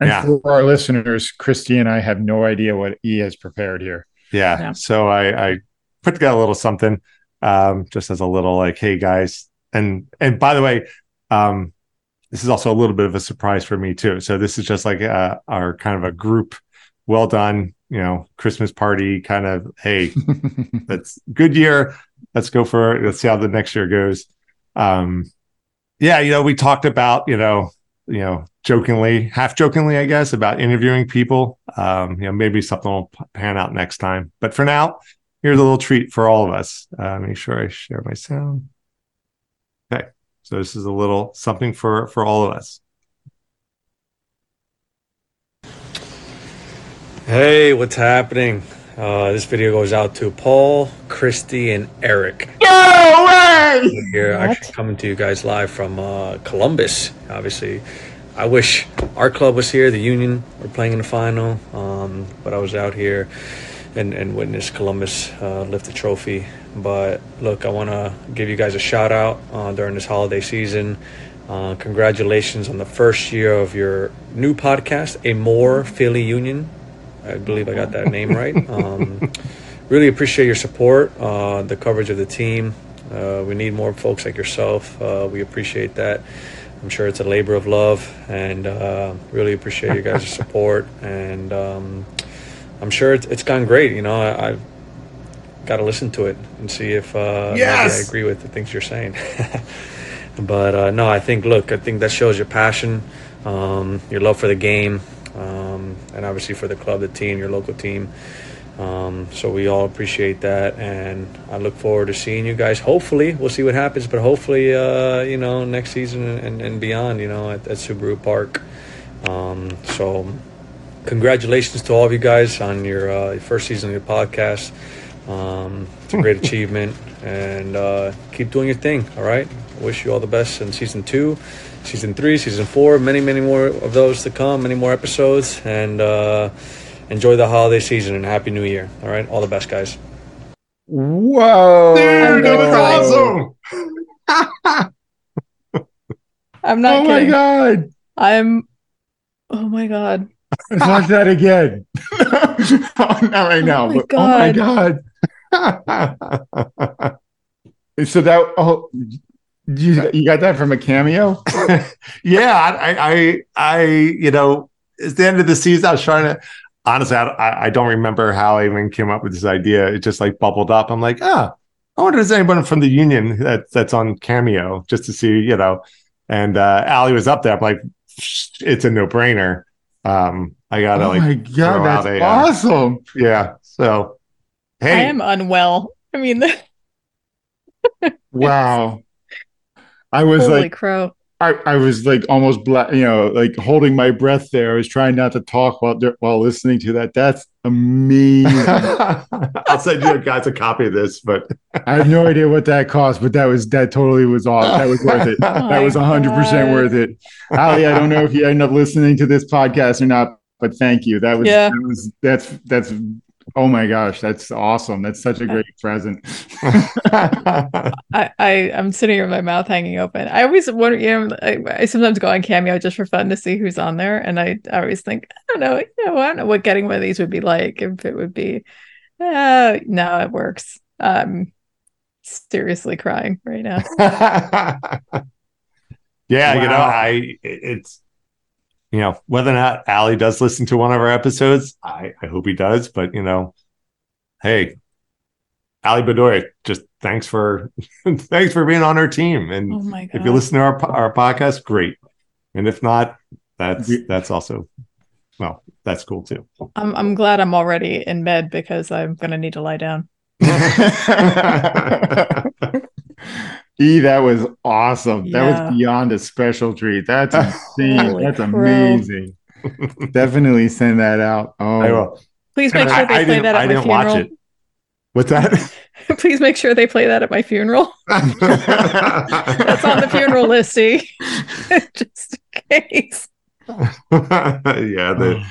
And 0.00 0.08
Yeah. 0.08 0.22
for 0.22 0.40
our 0.52 0.62
listeners, 0.62 1.32
Christy 1.32 1.78
and 1.78 1.88
I 1.88 2.00
have 2.00 2.20
no 2.20 2.44
idea 2.44 2.76
what 2.76 2.98
E 3.02 3.18
has 3.18 3.34
prepared 3.36 3.82
here. 3.82 4.06
yeah. 4.32 4.58
Yeah. 4.60 4.72
So 4.72 5.08
I, 5.08 5.50
I 5.50 5.58
put 6.06 6.14
together 6.14 6.36
a 6.36 6.38
little 6.38 6.54
something 6.54 7.00
um, 7.42 7.84
just 7.90 8.10
as 8.10 8.20
a 8.20 8.26
little 8.26 8.56
like, 8.56 8.78
hey 8.78 8.96
guys, 8.96 9.50
and 9.72 10.06
and 10.20 10.38
by 10.38 10.54
the 10.54 10.62
way, 10.62 10.86
um, 11.30 11.72
this 12.30 12.44
is 12.44 12.48
also 12.48 12.72
a 12.72 12.78
little 12.78 12.94
bit 12.94 13.06
of 13.06 13.16
a 13.16 13.20
surprise 13.20 13.64
for 13.64 13.76
me 13.76 13.92
too. 13.92 14.20
So 14.20 14.38
this 14.38 14.56
is 14.56 14.64
just 14.64 14.84
like 14.84 15.02
uh, 15.02 15.38
our 15.48 15.76
kind 15.76 15.96
of 15.96 16.04
a 16.04 16.12
group, 16.12 16.54
well 17.08 17.26
done, 17.26 17.74
you 17.90 17.98
know, 17.98 18.26
Christmas 18.36 18.70
party 18.70 19.20
kind 19.20 19.46
of. 19.46 19.66
Hey, 19.80 20.12
that's 20.86 21.18
good 21.32 21.56
year. 21.56 21.96
Let's 22.34 22.50
go 22.50 22.64
for 22.64 22.96
it. 22.96 23.04
Let's 23.04 23.18
see 23.18 23.26
how 23.26 23.36
the 23.36 23.48
next 23.48 23.74
year 23.74 23.88
goes. 23.88 24.26
Um, 24.76 25.24
yeah, 25.98 26.20
you 26.20 26.30
know, 26.30 26.42
we 26.44 26.54
talked 26.54 26.84
about, 26.84 27.24
you 27.26 27.36
know, 27.36 27.70
you 28.06 28.18
know, 28.18 28.44
jokingly, 28.62 29.24
half 29.24 29.56
jokingly, 29.56 29.96
I 29.96 30.06
guess, 30.06 30.32
about 30.32 30.60
interviewing 30.60 31.08
people. 31.08 31.58
Um, 31.76 32.12
you 32.20 32.26
know, 32.26 32.32
maybe 32.32 32.62
something 32.62 32.90
will 32.90 33.10
pan 33.32 33.58
out 33.58 33.74
next 33.74 33.98
time. 33.98 34.30
But 34.38 34.54
for 34.54 34.64
now, 34.64 35.00
here's 35.46 35.60
a 35.60 35.62
little 35.62 35.78
treat 35.78 36.12
for 36.12 36.28
all 36.28 36.44
of 36.44 36.52
us. 36.52 36.88
Uh, 36.98 37.20
make 37.20 37.36
sure 37.36 37.62
I 37.62 37.68
share 37.68 38.02
my 38.04 38.14
sound. 38.14 38.68
Okay, 39.92 40.08
so 40.42 40.56
this 40.56 40.74
is 40.74 40.84
a 40.84 40.90
little 40.90 41.32
something 41.34 41.72
for 41.72 42.08
for 42.08 42.26
all 42.26 42.44
of 42.46 42.50
us. 42.52 42.80
Hey, 47.26 47.72
what's 47.74 47.94
happening? 47.94 48.64
Uh, 48.96 49.30
this 49.30 49.44
video 49.44 49.70
goes 49.70 49.92
out 49.92 50.16
to 50.16 50.32
Paul, 50.32 50.88
Christy, 51.06 51.70
and 51.70 51.88
Eric. 52.02 52.48
No 52.60 53.24
way! 53.28 53.88
Here, 54.10 54.36
What? 54.36 54.50
actually 54.50 54.72
coming 54.72 54.96
to 54.96 55.06
you 55.06 55.14
guys 55.14 55.44
live 55.44 55.70
from 55.70 56.00
uh, 56.00 56.38
Columbus. 56.38 57.12
Obviously, 57.30 57.82
I 58.36 58.46
wish 58.46 58.84
our 59.14 59.30
club 59.30 59.54
was 59.54 59.70
here. 59.70 59.92
The 59.92 60.00
Union 60.00 60.42
were 60.60 60.68
playing 60.68 60.92
in 60.92 60.98
the 60.98 61.04
final, 61.04 61.60
um, 61.72 62.26
but 62.42 62.52
I 62.52 62.58
was 62.58 62.74
out 62.74 62.94
here 62.94 63.28
and, 63.96 64.14
and 64.14 64.36
witnessed 64.36 64.74
Columbus 64.74 65.32
uh, 65.40 65.62
lift 65.62 65.86
the 65.86 65.92
trophy. 65.92 66.46
But 66.74 67.20
look, 67.40 67.64
I 67.64 67.70
want 67.70 67.90
to 67.90 68.14
give 68.34 68.48
you 68.48 68.56
guys 68.56 68.74
a 68.74 68.78
shout 68.78 69.12
out 69.12 69.40
uh, 69.52 69.72
during 69.72 69.94
this 69.94 70.06
holiday 70.06 70.40
season. 70.40 70.98
Uh, 71.48 71.76
congratulations 71.76 72.68
on 72.68 72.78
the 72.78 72.84
first 72.84 73.32
year 73.32 73.54
of 73.54 73.74
your 73.74 74.10
new 74.34 74.54
podcast, 74.54 75.18
A 75.24 75.32
More 75.32 75.84
Philly 75.84 76.22
Union. 76.22 76.68
I 77.24 77.38
believe 77.38 77.68
I 77.68 77.74
got 77.74 77.92
that 77.92 78.08
name 78.08 78.30
right. 78.30 78.54
Um, 78.68 79.30
really 79.88 80.08
appreciate 80.08 80.46
your 80.46 80.56
support, 80.56 81.12
uh, 81.18 81.62
the 81.62 81.76
coverage 81.76 82.10
of 82.10 82.16
the 82.16 82.26
team. 82.26 82.74
Uh, 83.10 83.44
we 83.46 83.54
need 83.54 83.72
more 83.72 83.92
folks 83.92 84.24
like 84.24 84.36
yourself. 84.36 85.00
Uh, 85.00 85.28
we 85.30 85.40
appreciate 85.40 85.94
that. 85.94 86.22
I'm 86.82 86.88
sure 86.88 87.06
it's 87.06 87.20
a 87.20 87.24
labor 87.24 87.54
of 87.54 87.66
love, 87.66 88.12
and 88.28 88.66
uh, 88.66 89.14
really 89.32 89.52
appreciate 89.52 89.94
you 89.94 90.02
guys' 90.02 90.28
support. 90.28 90.86
And 91.00 91.52
um, 91.52 92.06
I'm 92.80 92.90
sure 92.90 93.14
it's, 93.14 93.26
it's 93.26 93.42
gone 93.42 93.64
great. 93.64 93.92
You 93.92 94.02
know, 94.02 94.20
I, 94.20 94.48
I've 94.48 94.60
got 95.66 95.78
to 95.78 95.84
listen 95.84 96.10
to 96.12 96.26
it 96.26 96.36
and 96.58 96.70
see 96.70 96.92
if 96.92 97.14
uh, 97.14 97.54
Yes! 97.56 97.98
I 97.98 98.08
agree 98.08 98.24
with 98.24 98.42
the 98.42 98.48
things 98.48 98.72
you're 98.72 98.82
saying. 98.82 99.16
but 100.38 100.74
uh, 100.74 100.90
no, 100.90 101.08
I 101.08 101.20
think 101.20 101.44
look, 101.44 101.72
I 101.72 101.76
think 101.76 102.00
that 102.00 102.10
shows 102.10 102.36
your 102.36 102.46
passion, 102.46 103.02
um, 103.44 104.00
your 104.10 104.20
love 104.20 104.38
for 104.38 104.46
the 104.46 104.54
game, 104.54 105.00
um, 105.34 105.96
and 106.14 106.24
obviously 106.24 106.54
for 106.54 106.68
the 106.68 106.76
club, 106.76 107.00
the 107.00 107.08
team, 107.08 107.38
your 107.38 107.50
local 107.50 107.74
team. 107.74 108.12
Um, 108.78 109.28
so 109.32 109.50
we 109.50 109.68
all 109.68 109.86
appreciate 109.86 110.42
that, 110.42 110.78
and 110.78 111.26
I 111.50 111.56
look 111.56 111.74
forward 111.74 112.08
to 112.08 112.14
seeing 112.14 112.44
you 112.44 112.54
guys. 112.54 112.78
Hopefully, 112.78 113.34
we'll 113.34 113.48
see 113.48 113.62
what 113.62 113.74
happens, 113.74 114.06
but 114.06 114.20
hopefully, 114.20 114.74
uh, 114.74 115.20
you 115.20 115.38
know, 115.38 115.64
next 115.64 115.92
season 115.92 116.26
and, 116.26 116.60
and 116.60 116.78
beyond, 116.78 117.20
you 117.20 117.28
know, 117.28 117.50
at, 117.50 117.66
at 117.68 117.78
Subaru 117.78 118.22
Park. 118.22 118.60
Um, 119.26 119.70
so, 119.84 120.30
congratulations 121.06 121.82
to 121.82 121.92
all 121.92 122.04
of 122.04 122.12
you 122.12 122.18
guys 122.18 122.60
on 122.60 122.84
your 122.84 123.10
uh, 123.10 123.38
first 123.38 123.68
season 123.68 123.90
of 123.90 123.92
your 123.92 124.00
podcast. 124.02 124.72
Um, 125.28 125.86
it's 126.04 126.14
a 126.14 126.20
great 126.20 126.36
achievement, 126.44 126.96
and 127.22 127.76
uh, 127.76 128.12
keep 128.32 128.50
doing 128.50 128.66
your 128.68 128.76
thing. 128.76 129.06
All 129.16 129.22
right. 129.22 129.48
I 129.48 129.84
wish 129.84 130.04
you 130.04 130.12
all 130.12 130.20
the 130.20 130.26
best 130.26 130.60
in 130.60 130.72
season 130.72 131.02
two, 131.02 131.36
season 131.84 132.14
three, 132.14 132.38
season 132.38 132.64
four. 132.64 132.98
Many, 132.98 133.20
many 133.20 133.40
more 133.40 133.66
of 133.66 133.92
those 133.92 134.22
to 134.24 134.30
come. 134.30 134.62
Many 134.62 134.74
more 134.74 134.92
episodes, 134.92 135.60
and 135.64 136.00
uh, 136.00 136.50
enjoy 137.10 137.36
the 137.36 137.46
holiday 137.48 137.80
season 137.80 138.14
and 138.14 138.24
happy 138.24 138.50
New 138.50 138.64
Year. 138.64 138.88
All 139.02 139.08
right. 139.08 139.28
All 139.28 139.40
the 139.40 139.46
best, 139.46 139.68
guys. 139.68 139.98
Whoa. 140.86 141.94
Dude, 141.96 142.44
that 142.44 142.58
was 142.58 143.54
awesome. 144.28 144.92
I'm 146.62 146.80
not 146.80 146.96
Oh 146.96 147.04
my. 147.04 147.24
God. 147.26 147.90
I'm. 148.16 148.68
Oh 149.50 149.68
my 149.68 149.86
god. 149.86 150.28
Let's 150.70 150.86
watch 150.86 151.06
that 151.08 151.28
again. 151.28 151.86
oh, 152.12 153.18
not 153.22 153.48
right 153.48 153.64
now, 153.64 153.88
my 153.88 153.94
but 153.94 154.06
oh 154.14 154.28
my 154.28 154.52
God. 154.52 155.04
So 158.04 158.20
that, 158.20 158.52
oh, 158.58 158.90
you, 159.66 160.10
you 160.12 160.26
got 160.26 160.40
that 160.40 160.56
from 160.56 160.70
a 160.70 160.76
cameo? 160.76 161.42
yeah, 162.22 162.52
I, 162.52 162.96
I, 162.98 163.42
I, 163.56 163.84
you 163.84 164.30
know, 164.30 164.68
it's 164.98 165.14
the 165.14 165.26
end 165.26 165.40
of 165.40 165.46
the 165.46 165.56
season. 165.56 165.86
I 165.86 165.92
was 165.92 166.02
trying 166.02 166.24
to, 166.24 166.40
honestly, 166.84 167.16
I, 167.16 167.66
I 167.66 167.70
don't 167.70 167.88
remember 167.88 168.32
how 168.32 168.58
I 168.58 168.66
even 168.66 168.90
came 168.90 169.08
up 169.10 169.22
with 169.22 169.32
this 169.32 169.46
idea. 169.46 169.86
It 169.86 170.00
just 170.00 170.20
like 170.20 170.38
bubbled 170.38 170.70
up. 170.70 170.90
I'm 170.90 171.00
like, 171.00 171.20
ah, 171.22 171.54
I 171.96 172.02
wonder 172.02 172.18
if 172.18 172.28
there's 172.28 172.38
anyone 172.38 172.62
from 172.64 172.80
the 172.80 172.88
union 172.88 173.38
that 173.38 173.70
that's 173.72 173.94
on 173.94 174.18
Cameo 174.18 174.84
just 174.88 175.04
to 175.04 175.14
see, 175.14 175.40
you 175.40 175.56
know. 175.56 175.82
And 176.28 176.58
uh, 176.58 176.84
Allie 176.86 177.14
was 177.14 177.26
up 177.26 177.42
there. 177.42 177.54
I'm 177.54 177.60
like, 177.60 177.80
it's 178.60 178.84
a 178.84 178.90
no 178.90 179.06
brainer. 179.06 179.62
Um, 180.06 180.54
I 180.70 180.82
gotta 180.82 181.04
oh 181.04 181.08
like, 181.08 181.20
my 181.20 181.34
throw 181.34 181.82
god, 181.82 181.84
that's 181.84 182.06
a, 182.06 182.20
uh, 182.22 182.24
awesome. 182.24 182.98
yeah. 183.16 183.54
So, 183.62 184.18
hey, 184.78 184.92
I 184.92 185.00
am 185.02 185.20
unwell. 185.20 185.94
I 186.14 186.18
mean, 186.18 186.44
Wow. 188.30 189.02
I 190.12 190.24
was 190.24 190.42
holy 190.42 190.62
like, 190.62 190.72
crow. 190.72 191.14
I, 191.38 191.52
I 191.66 191.76
was 191.76 192.06
like 192.06 192.24
almost 192.30 192.64
black, 192.64 192.92
you 192.92 193.02
know, 193.04 193.26
like 193.28 193.54
holding 193.56 193.94
my 193.94 194.10
breath 194.10 194.50
there. 194.52 194.72
I 194.72 194.76
was 194.76 194.88
trying 194.88 195.16
not 195.16 195.32
to 195.32 195.40
talk 195.40 195.82
while 195.82 195.98
while 196.20 196.40
listening 196.40 196.78
to 196.80 196.92
that. 196.94 197.12
That's 197.12 197.44
amazing. 197.64 198.64
I'll 199.66 199.78
send 199.78 200.02
you 200.02 200.18
guys 200.18 200.46
a 200.46 200.52
copy 200.52 200.86
of 200.86 200.94
this, 200.94 201.20
but 201.20 201.46
I 201.86 201.96
have 201.96 202.08
no 202.08 202.26
idea 202.26 202.48
what 202.48 202.64
that 202.66 202.88
cost, 202.88 203.20
but 203.20 203.34
that 203.34 203.44
was 203.44 203.68
that 203.68 203.92
totally 203.92 204.24
was 204.24 204.46
awesome. 204.46 204.78
That 204.78 204.88
was 204.88 205.04
worth 205.04 205.26
it. 205.28 205.38
Oh 205.42 205.68
that 205.68 205.80
was 205.80 205.94
my 205.94 206.04
hundred 206.04 206.32
percent 206.32 206.72
worth 206.72 206.94
it. 206.94 207.10
Ali, 207.50 207.84
I 207.84 207.98
don't 207.98 208.08
know 208.08 208.24
if 208.24 208.32
you 208.32 208.46
end 208.46 208.62
up 208.62 208.70
listening 208.70 209.16
to 209.18 209.26
this 209.26 209.44
podcast 209.50 210.00
or 210.00 210.06
not, 210.06 210.38
but 210.58 210.74
thank 210.76 211.04
you. 211.04 211.20
That 211.20 211.38
was, 211.38 211.48
Yeah. 211.48 211.68
that 211.68 211.82
was 211.82 212.12
that's 212.22 212.48
that's 212.64 212.94
oh 213.56 213.66
my 213.66 213.86
gosh, 213.86 214.20
that's 214.20 214.50
awesome. 214.50 215.00
That's 215.00 215.22
such 215.22 215.40
a 215.40 215.46
great 215.46 215.66
present. 215.80 216.20
I, 216.62 217.92
I 218.38 218.70
I'm 218.74 218.92
sitting 218.92 219.14
here 219.14 219.24
with 219.24 219.30
my 219.30 219.40
mouth 219.40 219.66
hanging 219.66 219.98
open. 219.98 220.28
I 220.28 220.42
always 220.42 220.70
wonder, 220.70 220.98
you 220.98 221.28
know, 221.28 221.36
I, 221.42 221.58
I 221.66 221.84
sometimes 221.86 222.18
go 222.18 222.28
on 222.28 222.42
Cameo 222.42 222.78
just 222.78 222.96
for 222.96 223.06
fun 223.06 223.30
to 223.30 223.36
see 223.36 223.56
who's 223.56 223.78
on 223.78 223.96
there, 223.96 224.18
and 224.18 224.38
I, 224.38 224.58
I 224.70 224.80
always 224.80 225.00
think, 225.00 225.26
I 225.30 225.40
don't 225.48 225.60
know, 225.60 225.78
you 225.78 226.06
know, 226.06 226.18
I 226.18 226.26
don't 226.28 226.36
know 226.36 226.46
what 226.46 226.62
getting 226.62 226.84
one 226.84 226.96
of 226.96 227.00
these 227.00 227.18
would 227.18 227.30
be 227.30 227.40
like. 227.40 227.80
If 227.80 228.04
it 228.04 228.14
would 228.14 228.34
be, 228.34 228.64
uh, 229.18 229.78
no, 229.86 230.20
it 230.20 230.30
works. 230.30 230.78
I'm 231.00 231.52
seriously 232.22 232.96
crying 232.96 233.40
right 233.44 233.62
now. 233.62 233.82
yeah, 236.28 236.62
you 236.62 236.68
know, 236.68 236.76
I 236.76 237.38
it's 237.42 238.02
you 238.90 239.00
know 239.00 239.20
whether 239.26 239.50
or 239.50 239.54
not 239.54 239.88
Ali 239.88 240.16
does 240.16 240.40
listen 240.40 240.66
to 240.66 240.76
one 240.76 240.92
of 240.92 241.00
our 241.00 241.10
episodes, 241.10 241.76
I 241.82 242.12
I 242.22 242.26
hope 242.26 242.46
he 242.46 242.54
does. 242.54 242.88
But 242.88 243.14
you 243.14 243.22
know, 243.22 243.54
hey, 244.42 244.76
Ali 245.84 246.02
Bedoya, 246.02 246.44
just 246.64 246.82
thanks 247.00 247.26
for 247.26 247.70
thanks 248.06 248.52
for 248.52 248.64
being 248.64 248.82
on 248.82 248.98
our 248.98 249.08
team. 249.08 249.50
And 249.50 249.72
Oh 249.72 249.80
my 249.80 250.06
god! 250.06 250.20
if 250.20 250.24
you 250.24 250.32
listen 250.32 250.54
to 250.54 250.60
our 250.60 250.84
our 250.84 251.12
podcast, 251.12 251.64
great. 251.64 251.96
And 252.54 252.66
if 252.66 252.82
not, 252.82 253.16
that's 253.58 253.90
that's 254.06 254.30
also 254.30 254.68
well, 255.38 255.62
that's 255.84 256.04
cool 256.04 256.22
too. 256.22 256.46
I'm 256.74 256.94
I'm 256.96 257.14
glad 257.14 257.40
I'm 257.40 257.54
already 257.54 258.02
in 258.06 258.24
bed 258.24 258.50
because 258.50 258.90
I'm 258.90 259.14
gonna 259.14 259.38
need 259.38 259.52
to 259.54 259.62
lie 259.62 259.76
down. 259.76 260.08
E, 263.78 264.00
that 264.00 264.18
was 264.20 264.46
awesome. 264.64 265.30
That 265.32 265.42
was 265.68 265.76
beyond 265.76 266.10
a 266.12 266.18
special 266.18 266.72
treat. 266.74 267.06
That's 267.06 267.34
insane. 267.78 268.20
That's 268.22 268.36
crow. 268.38 268.44
amazing. 268.46 269.36
Definitely 270.12 270.68
send 270.68 271.00
that 271.00 271.20
out. 271.20 271.54
Oh, 271.60 271.80
I 271.80 271.92
will. 271.92 271.98
Oh. 272.16 272.20
Please 272.54 272.72
make 272.72 272.88
sure 272.88 272.96
they 273.06 273.14
I 273.14 273.24
play 273.24 273.24
didn't- 273.26 273.42
that 273.42 273.54
I 273.56 273.62
at 273.64 273.68
my 273.68 273.74
didn't 273.74 273.88
watch 273.88 274.06
funeral. 274.06 274.26
it. 274.26 274.32
What's 275.12 275.30
that? 275.30 275.72
Please 276.18 276.40
make 276.40 276.56
sure 276.56 276.74
they 276.74 276.86
play 276.86 277.06
that 277.06 277.22
at 277.22 277.30
my 277.30 277.42
funeral. 277.42 277.90
That's 278.08 279.84
on 279.84 280.00
the 280.00 280.08
funeral 280.10 280.46
list, 280.46 280.72
see? 280.72 281.08
just 281.94 282.38
in 282.70 282.80
case. 282.90 283.28
yeah, 283.68 284.60
the, 285.14 285.42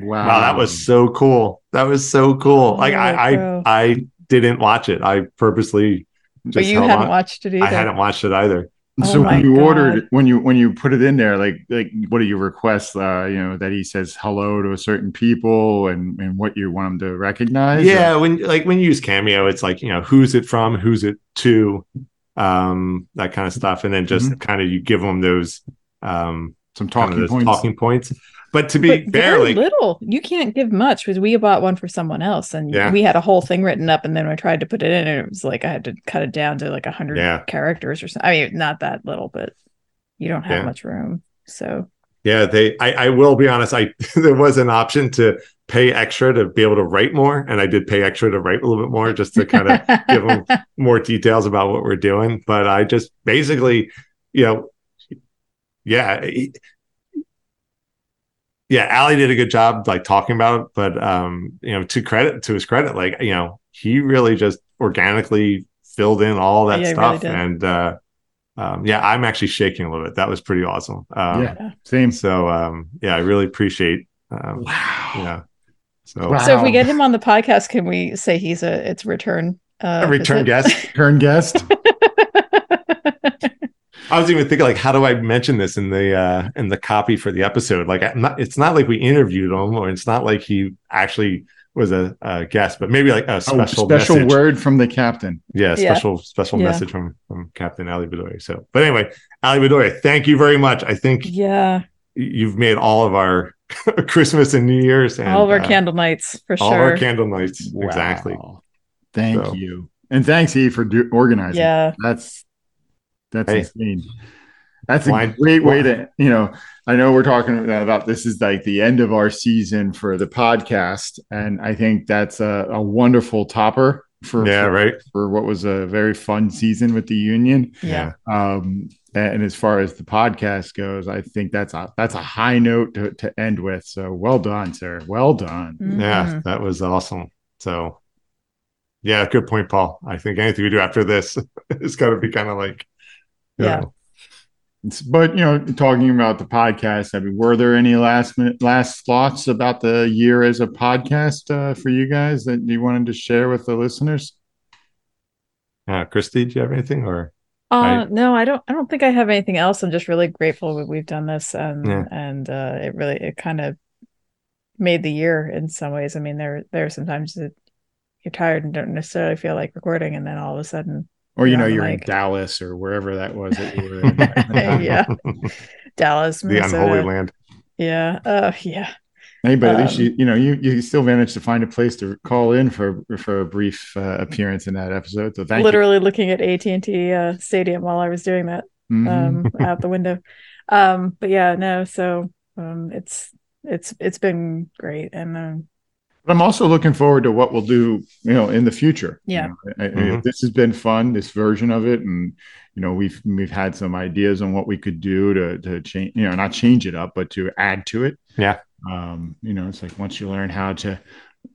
wow. 0.00 0.26
wow, 0.26 0.40
that 0.40 0.56
was 0.56 0.84
so 0.86 1.08
cool. 1.08 1.62
That 1.72 1.82
was 1.84 2.08
so 2.08 2.36
cool. 2.36 2.76
Like 2.78 2.94
Holy 2.94 3.04
I. 3.04 3.32
I, 3.34 3.62
I 3.66 4.06
didn't 4.28 4.58
watch 4.60 4.88
it. 4.88 5.02
I 5.02 5.22
purposely 5.36 5.98
just 5.98 6.08
But 6.44 6.64
you 6.66 6.80
hadn't 6.82 7.02
on. 7.04 7.08
watched 7.08 7.46
it 7.46 7.54
either. 7.54 7.64
I 7.64 7.68
hadn't 7.70 7.96
watched 7.96 8.24
it 8.24 8.32
either. 8.32 8.70
So 9.02 9.20
Oh 9.20 9.24
my 9.24 9.36
when 9.36 9.44
you 9.44 9.56
God. 9.56 9.62
ordered 9.62 10.06
when 10.10 10.26
you 10.26 10.38
when 10.38 10.56
you 10.56 10.72
put 10.72 10.92
it 10.92 11.02
in 11.02 11.16
there, 11.16 11.36
like 11.36 11.56
like 11.68 11.90
what 12.10 12.20
do 12.20 12.24
you 12.26 12.36
request? 12.36 12.94
Uh, 12.94 13.24
you 13.24 13.36
know 13.36 13.56
that 13.56 13.72
he 13.72 13.82
says 13.82 14.16
hello 14.20 14.62
to 14.62 14.72
a 14.72 14.78
certain 14.78 15.10
people 15.10 15.88
and 15.88 16.20
and 16.20 16.36
what 16.38 16.56
you 16.56 16.70
want 16.70 16.92
him 16.92 16.98
to 17.00 17.16
recognize. 17.16 17.84
Yeah, 17.84 18.14
when 18.16 18.38
like 18.38 18.64
when 18.64 18.78
you 18.78 18.86
use 18.86 19.00
Cameo, 19.00 19.46
it's 19.48 19.62
like 19.64 19.82
you 19.82 19.88
know 19.88 20.02
who's 20.02 20.34
it 20.36 20.46
from, 20.46 20.76
who's 20.78 21.02
it 21.02 21.16
to, 21.36 21.84
um, 22.36 23.08
that 23.16 23.32
kind 23.32 23.48
of 23.48 23.52
stuff, 23.52 23.82
and 23.84 23.92
then 23.92 24.06
just 24.06 24.38
kind 24.38 24.62
of 24.62 24.68
you 24.68 24.80
give 24.80 25.00
them 25.00 25.20
those 25.20 25.62
um 26.02 26.54
some 26.76 26.88
kind 26.88 27.12
of 27.12 27.18
talking 27.18 27.28
points. 27.28 27.44
talking 27.44 27.76
points. 27.76 28.12
But 28.52 28.68
to 28.68 28.78
be 28.78 28.88
But 29.04 29.12
fair, 29.12 29.36
very 29.38 29.48
like 29.48 29.56
little. 29.56 29.98
You 30.00 30.20
can't 30.20 30.54
give 30.54 30.70
much 30.70 31.04
because 31.04 31.18
we 31.18 31.34
bought 31.36 31.60
one 31.62 31.74
for 31.74 31.88
someone 31.88 32.22
else, 32.22 32.54
and 32.54 32.72
Yeah. 32.72 32.92
we 32.92 33.02
had 33.02 33.16
a 33.16 33.20
whole 33.20 33.42
thing 33.42 33.64
written 33.64 33.90
up, 33.90 34.04
and 34.04 34.16
then 34.16 34.28
I 34.28 34.36
tried 34.36 34.60
to 34.60 34.66
put 34.66 34.82
it 34.82 34.92
in, 34.92 35.08
and 35.08 35.20
it 35.26 35.28
was 35.28 35.42
like 35.42 35.64
I 35.64 35.68
had 35.72 35.84
to 35.86 35.94
cut 36.06 36.22
it 36.22 36.30
down 36.32 36.58
to 36.58 36.70
like 36.70 36.86
a 36.86 36.92
hundred 36.92 37.16
Yeah. 37.18 37.40
characters 37.48 38.02
or 38.02 38.08
something. 38.08 38.28
I 38.30 38.44
mean, 38.44 38.56
not 38.56 38.80
that 38.80 39.04
little, 39.04 39.28
but 39.28 39.54
you 40.18 40.28
don't 40.28 40.44
have 40.44 40.58
Yeah. 40.58 40.64
much 40.64 40.84
room. 40.84 41.22
So 41.46 41.88
Yeah, 42.22 42.46
they. 42.46 42.76
I, 42.78 42.92
I 42.92 43.08
will 43.08 43.34
be 43.34 43.48
honest. 43.48 43.74
I 43.74 43.92
there 44.14 44.34
was 44.36 44.56
an 44.56 44.70
option 44.70 45.10
to 45.12 45.38
pay 45.66 45.92
extra 45.92 46.32
to 46.32 46.44
be 46.48 46.62
able 46.62 46.76
to 46.76 46.84
write 46.84 47.12
more, 47.12 47.44
and 47.48 47.60
I 47.60 47.66
did 47.66 47.88
pay 47.88 48.02
extra 48.04 48.30
to 48.30 48.38
write 48.38 48.62
a 48.62 48.66
little 48.68 48.84
bit 48.84 48.90
more 48.92 49.12
just 49.12 49.34
to 49.34 49.44
kind 49.46 49.68
of 49.68 49.80
give 50.08 50.22
them 50.26 50.44
more 50.76 51.00
details 51.00 51.44
about 51.44 51.70
what 51.72 51.82
we're 51.82 51.96
doing. 51.96 52.42
But 52.46 52.68
I 52.68 52.84
just 52.84 53.10
basically, 53.24 53.90
you 54.32 54.44
know, 54.44 54.68
yeah, 55.84 56.24
he- 56.24 56.52
yeah. 58.68 59.02
Ali 59.02 59.16
did 59.16 59.30
a 59.30 59.34
good 59.34 59.50
job 59.50 59.86
like 59.86 60.04
talking 60.04 60.36
about 60.36 60.60
it, 60.60 60.66
but 60.74 61.02
um, 61.02 61.58
you 61.62 61.72
know, 61.72 61.84
to 61.84 62.02
credit 62.02 62.42
to 62.44 62.54
his 62.54 62.64
credit, 62.66 62.94
like 62.94 63.16
you 63.20 63.30
know, 63.30 63.60
he 63.70 64.00
really 64.00 64.36
just 64.36 64.58
organically 64.80 65.66
filled 65.84 66.22
in 66.22 66.38
all 66.38 66.66
that 66.66 66.80
Yeah, 66.80 66.88
he 66.88 66.94
really 66.94 67.18
stuff, 67.18 67.24
and 67.24 67.64
uh, 67.64 67.96
um, 68.56 68.86
yeah, 68.86 69.00
I'm 69.06 69.24
actually 69.24 69.48
shaking 69.48 69.86
a 69.86 69.90
little 69.90 70.06
bit. 70.06 70.16
That 70.16 70.28
was 70.28 70.40
pretty 70.40 70.64
awesome. 70.64 71.06
Um, 71.14 71.42
Yeah. 71.42 71.70
Same. 71.84 72.10
so 72.12 72.48
um, 72.48 72.90
yeah, 73.02 73.14
I 73.16 73.18
really 73.20 73.44
appreciate. 73.46 74.08
Um, 74.30 74.62
Wow. 74.62 75.12
yeah. 75.16 75.42
So 76.04 76.30
Wow. 76.30 76.38
so 76.38 76.56
if 76.56 76.62
we 76.62 76.70
get 76.70 76.86
him 76.86 77.00
on 77.00 77.12
the 77.12 77.18
podcast, 77.18 77.68
can 77.68 77.84
we 77.86 78.16
say 78.16 78.38
he's 78.38 78.62
a 78.62 78.90
it's 78.90 79.04
return 79.04 79.58
uh, 79.82 80.02
a 80.04 80.08
return 80.08 80.44
visit? 80.44 80.46
guest. 80.46 80.86
Turn 80.94 81.18
guest. 81.18 81.64
I 84.10 84.20
was 84.20 84.30
even 84.30 84.48
thinking 84.48 84.66
like, 84.66 84.76
how 84.76 84.92
do 84.92 85.04
I 85.04 85.14
mention 85.14 85.56
this 85.56 85.76
in 85.76 85.90
the 85.90 86.14
uh, 86.14 86.48
in 86.56 86.68
the 86.68 86.76
copy 86.76 87.16
for 87.16 87.32
the 87.32 87.42
episode? 87.42 87.86
Like, 87.86 88.02
I'm 88.02 88.20
not, 88.20 88.38
it's 88.40 88.58
not 88.58 88.74
like 88.74 88.86
we 88.88 88.96
interviewed 88.96 89.50
him, 89.52 89.74
or 89.74 89.88
it's 89.88 90.06
not 90.06 90.24
like 90.24 90.42
he 90.42 90.74
actually 90.90 91.44
was 91.74 91.90
a, 91.90 92.16
a 92.22 92.44
guest, 92.44 92.78
but 92.78 92.90
maybe 92.90 93.10
like 93.10 93.24
a 93.26 93.36
Oh, 93.36 93.38
special 93.40 93.86
special 93.88 94.16
message. 94.16 94.30
word 94.30 94.58
from 94.60 94.76
the 94.78 94.86
captain. 94.86 95.42
Yeah, 95.54 95.74
Yeah. 95.76 95.94
special 95.94 96.18
special 96.18 96.58
Yeah. 96.60 96.66
message 96.66 96.90
from 96.90 97.16
from 97.28 97.50
Captain 97.54 97.88
Ali 97.88 98.06
Bedoya. 98.06 98.40
So, 98.40 98.66
but 98.72 98.82
anyway, 98.84 99.10
Ali 99.42 99.66
Bedoya, 99.68 100.00
thank 100.00 100.26
you 100.26 100.36
very 100.36 100.56
much. 100.58 100.84
I 100.84 100.94
think 100.94 101.22
yeah, 101.24 101.82
you've 102.14 102.56
made 102.58 102.76
all 102.76 103.06
of 103.06 103.14
our 103.14 103.54
Christmas 104.06 104.54
and 104.54 104.66
New 104.66 104.82
Year's 104.82 105.18
and 105.18 105.28
all 105.28 105.44
of 105.44 105.50
our 105.50 105.60
uh, 105.60 105.66
candle 105.66 105.94
nights 105.94 106.40
for 106.46 106.56
all 106.60 106.70
sure. 106.70 106.78
All 106.78 106.84
our 106.90 106.96
candle 106.96 107.26
nights. 107.26 107.72
Exactly. 107.74 108.36
Thank 109.12 109.44
So- 109.44 109.54
you. 109.54 109.88
And 110.10 110.24
thanks, 110.24 110.54
E, 110.54 110.68
for 110.68 110.84
do- 110.84 111.08
organizing. 111.12 111.60
yeah, 111.60 111.94
That's 111.98 112.43
that's 113.34 113.50
Hey. 113.50 113.58
insane. 113.60 114.02
That's 114.86 115.06
a 115.06 115.10
Wine- 115.12 115.34
great 115.40 115.64
way 115.64 115.82
to, 115.82 116.08
you 116.18 116.28
know, 116.28 116.52
I 116.86 116.96
know 116.96 117.12
we're 117.12 117.22
talking 117.22 117.58
about 117.70 118.06
this 118.06 118.26
is 118.26 118.38
like 118.40 118.64
the 118.64 118.82
end 118.82 119.00
of 119.00 119.12
our 119.14 119.30
season 119.30 119.92
for 119.94 120.18
the 120.18 120.26
podcast. 120.26 121.18
And 121.30 121.58
I 121.60 121.74
think 121.74 122.06
that's 122.06 122.40
a, 122.40 122.66
a 122.70 122.82
wonderful 122.82 123.46
topper 123.46 124.04
for, 124.24 124.46
Yeah, 124.46 124.64
for, 124.66 124.70
right. 124.72 124.94
for 125.12 125.30
what 125.30 125.44
was 125.44 125.64
a 125.64 125.86
very 125.86 126.12
fun 126.12 126.50
season 126.50 126.92
with 126.92 127.06
the 127.06 127.14
union. 127.16 127.72
yeah, 127.82 128.12
Um, 128.30 128.90
and 129.14 129.42
as 129.42 129.54
far 129.54 129.78
as 129.80 129.94
the 129.94 130.04
podcast 130.04 130.74
goes, 130.74 131.08
I 131.08 131.22
think 131.22 131.50
that's 131.52 131.72
a 131.72 131.90
that's 131.96 132.14
a 132.14 132.22
high 132.22 132.58
note 132.58 132.92
to, 132.94 133.12
to 133.14 133.40
end 133.40 133.60
with. 133.60 133.84
So 133.84 134.12
well 134.12 134.38
done, 134.38 134.74
sir. 134.74 135.00
Well 135.06 135.32
done. 135.32 135.78
Yeah, 135.80 136.26
Mhm. 136.26 136.42
that 136.44 136.60
was 136.60 136.82
awesome. 136.82 137.28
So, 137.60 138.00
yeah, 139.02 139.26
good 139.28 139.46
point, 139.46 139.68
Paul. 139.70 139.98
I 140.06 140.18
think 140.18 140.38
anything 140.38 140.64
we 140.64 140.70
do 140.70 140.80
after 140.80 141.04
this 141.04 141.38
is 141.80 141.96
got 141.96 142.10
to 142.10 142.16
be 142.18 142.30
kind 142.30 142.48
of 142.48 142.56
like, 142.58 142.84
you 142.93 142.93
Yeah. 143.58 143.80
It's- 144.84 145.00
But 145.02 145.30
you 145.30 145.44
know, 145.44 145.58
talking 145.64 146.10
about 146.10 146.38
the 146.38 146.44
podcast, 146.44 147.14
I 147.14 147.20
mean, 147.20 147.36
were 147.36 147.56
there 147.56 147.74
any 147.74 147.96
last 147.96 148.36
minute 148.36 148.62
last 148.62 149.06
thoughts 149.06 149.48
about 149.48 149.80
the 149.80 150.08
year 150.10 150.42
as 150.42 150.60
a 150.60 150.66
podcast 150.66 151.50
uh, 151.50 151.72
for 151.74 151.88
you 151.88 152.06
guys 152.08 152.44
that 152.44 152.60
you 152.64 152.82
wanted 152.82 153.06
to 153.06 153.12
share 153.14 153.48
with 153.48 153.64
the 153.66 153.76
listeners? 153.76 154.36
uh, 155.88 156.04
Christy, 156.06 156.44
do 156.44 156.52
you 156.54 156.60
have 156.62 156.72
anything 156.72 157.04
or? 157.04 157.32
Uh, 157.70 157.74
I- 157.74 158.04
no, 158.04 158.34
I 158.34 158.44
don't. 158.44 158.62
I 158.68 158.72
don't 158.72 158.88
think 158.90 159.02
I 159.02 159.10
have 159.10 159.30
anything 159.30 159.56
else. 159.56 159.82
I'm 159.82 159.90
just 159.90 160.08
really 160.08 160.28
grateful 160.28 160.76
that 160.76 160.86
we've 160.88 161.06
done 161.06 161.26
this, 161.26 161.54
and 161.54 161.86
Yeah. 161.86 162.04
and 162.10 162.48
uh, 162.48 162.78
it 162.82 162.94
really 162.94 163.16
it 163.16 163.36
kind 163.36 163.60
of 163.60 163.76
made 164.78 165.02
the 165.02 165.12
year 165.12 165.48
in 165.48 165.68
some 165.68 165.92
ways. 165.92 166.14
I 166.16 166.20
mean, 166.20 166.36
there 166.36 166.64
there 166.72 166.84
are 166.86 166.90
sometimes 166.90 167.34
that 167.34 167.52
you're 168.22 168.32
tired 168.32 168.64
and 168.64 168.72
don't 168.74 168.94
necessarily 168.94 169.36
feel 169.36 169.54
like 169.54 169.72
recording, 169.74 170.14
and 170.14 170.26
then 170.26 170.36
all 170.38 170.54
of 170.54 170.60
a 170.60 170.64
sudden, 170.64 171.08
Or 171.36 171.46
you 171.46 171.56
Yeah, 171.56 171.58
know, 171.58 171.66
you're 171.66 171.86
in. 171.86 171.98
Dallas 172.04 172.62
or 172.62 172.76
wherever 172.76 173.16
that 173.16 173.34
was 173.34 173.56
that 173.58 173.74
you 173.74 173.82
were 173.84 174.02
in. 174.04 174.16
yeah, 174.82 175.06
Dallas, 175.96 176.42
the 176.42 176.58
unholy 176.58 177.02
land. 177.02 177.32
Yeah, 177.78 178.20
uh, 178.24 178.52
yeah, 178.62 178.94
Hey, 179.42 179.56
but 179.56 179.70
at 179.72 179.76
least 179.76 179.98
Um, 179.98 179.98
you 179.98 180.14
you 180.16 180.24
know 180.24 180.34
you 180.34 180.54
you 180.54 180.80
still 180.80 181.02
managed 181.02 181.34
to 181.34 181.40
find 181.40 181.62
a 181.62 181.66
place 181.66 181.96
to 181.96 182.16
call 182.24 182.52
in 182.52 182.70
for 182.70 183.02
for 183.18 183.40
a 183.40 183.44
brief 183.44 183.92
uh, 183.96 184.16
appearance 184.18 184.66
in 184.66 184.74
that 184.74 184.92
episode. 184.92 185.36
So 185.36 185.44
thank 185.44 185.70
you. 185.72 185.78
literally 185.78 185.98
looking 185.98 186.30
at 186.30 186.40
AT 186.40 186.72
and 186.72 186.82
T 186.82 187.12
uh, 187.12 187.36
Stadium 187.38 187.82
while 187.82 187.98
I 187.98 188.08
was 188.08 188.22
doing 188.22 188.46
that. 188.46 188.64
you. 188.88 188.96
Mhm. 188.96 189.06
um 189.06 189.50
out 189.60 189.80
the 189.82 189.88
window 189.88 190.18
um 190.70 191.16
but 191.20 191.28
yeah 191.28 191.56
no 191.56 191.84
so 191.84 192.30
um, 192.56 192.90
it's 192.92 193.30
it's 193.64 193.92
it's 194.00 194.18
been 194.18 194.70
great, 194.78 195.10
and 195.12 195.36
um, 195.36 195.68
But 196.24 196.32
I'm 196.32 196.42
also 196.42 196.66
looking 196.66 196.94
forward 196.94 197.24
to 197.24 197.32
what 197.32 197.52
we'll 197.52 197.62
do, 197.62 198.02
you 198.22 198.32
know, 198.32 198.48
in 198.48 198.64
the 198.64 198.70
future. 198.70 199.20
You 199.26 199.34
Yeah. 199.34 199.46
know, 199.48 199.56
I- 199.78 199.84
I- 199.84 199.88
Mhm. 199.88 200.22
This 200.22 200.40
has 200.40 200.50
been 200.50 200.72
fun, 200.72 201.12
this 201.12 201.30
version 201.32 201.70
of 201.70 201.86
it, 201.86 202.00
and 202.00 202.32
you 202.74 202.80
know, 202.82 202.92
we've 202.94 203.20
we've 203.24 203.50
had 203.50 203.76
some 203.76 203.94
ideas 203.94 204.42
on 204.42 204.52
what 204.52 204.66
we 204.66 204.76
could 204.78 205.00
do 205.00 205.32
to 205.34 205.58
to 205.58 205.80
change, 205.82 206.12
you 206.16 206.22
know, 206.24 206.34
not 206.34 206.52
change 206.52 206.86
it 206.86 206.94
up, 206.94 207.12
but 207.14 207.30
to 207.30 207.50
add 207.58 207.86
to 207.86 208.04
it. 208.04 208.18
Yeah. 208.38 208.58
Um, 208.90 209.36
you 209.42 209.54
know, 209.54 209.68
it's 209.68 209.82
like 209.82 209.96
once 209.98 210.18
you 210.20 210.28
learn 210.28 210.50
how 210.50 210.72
to 210.74 210.98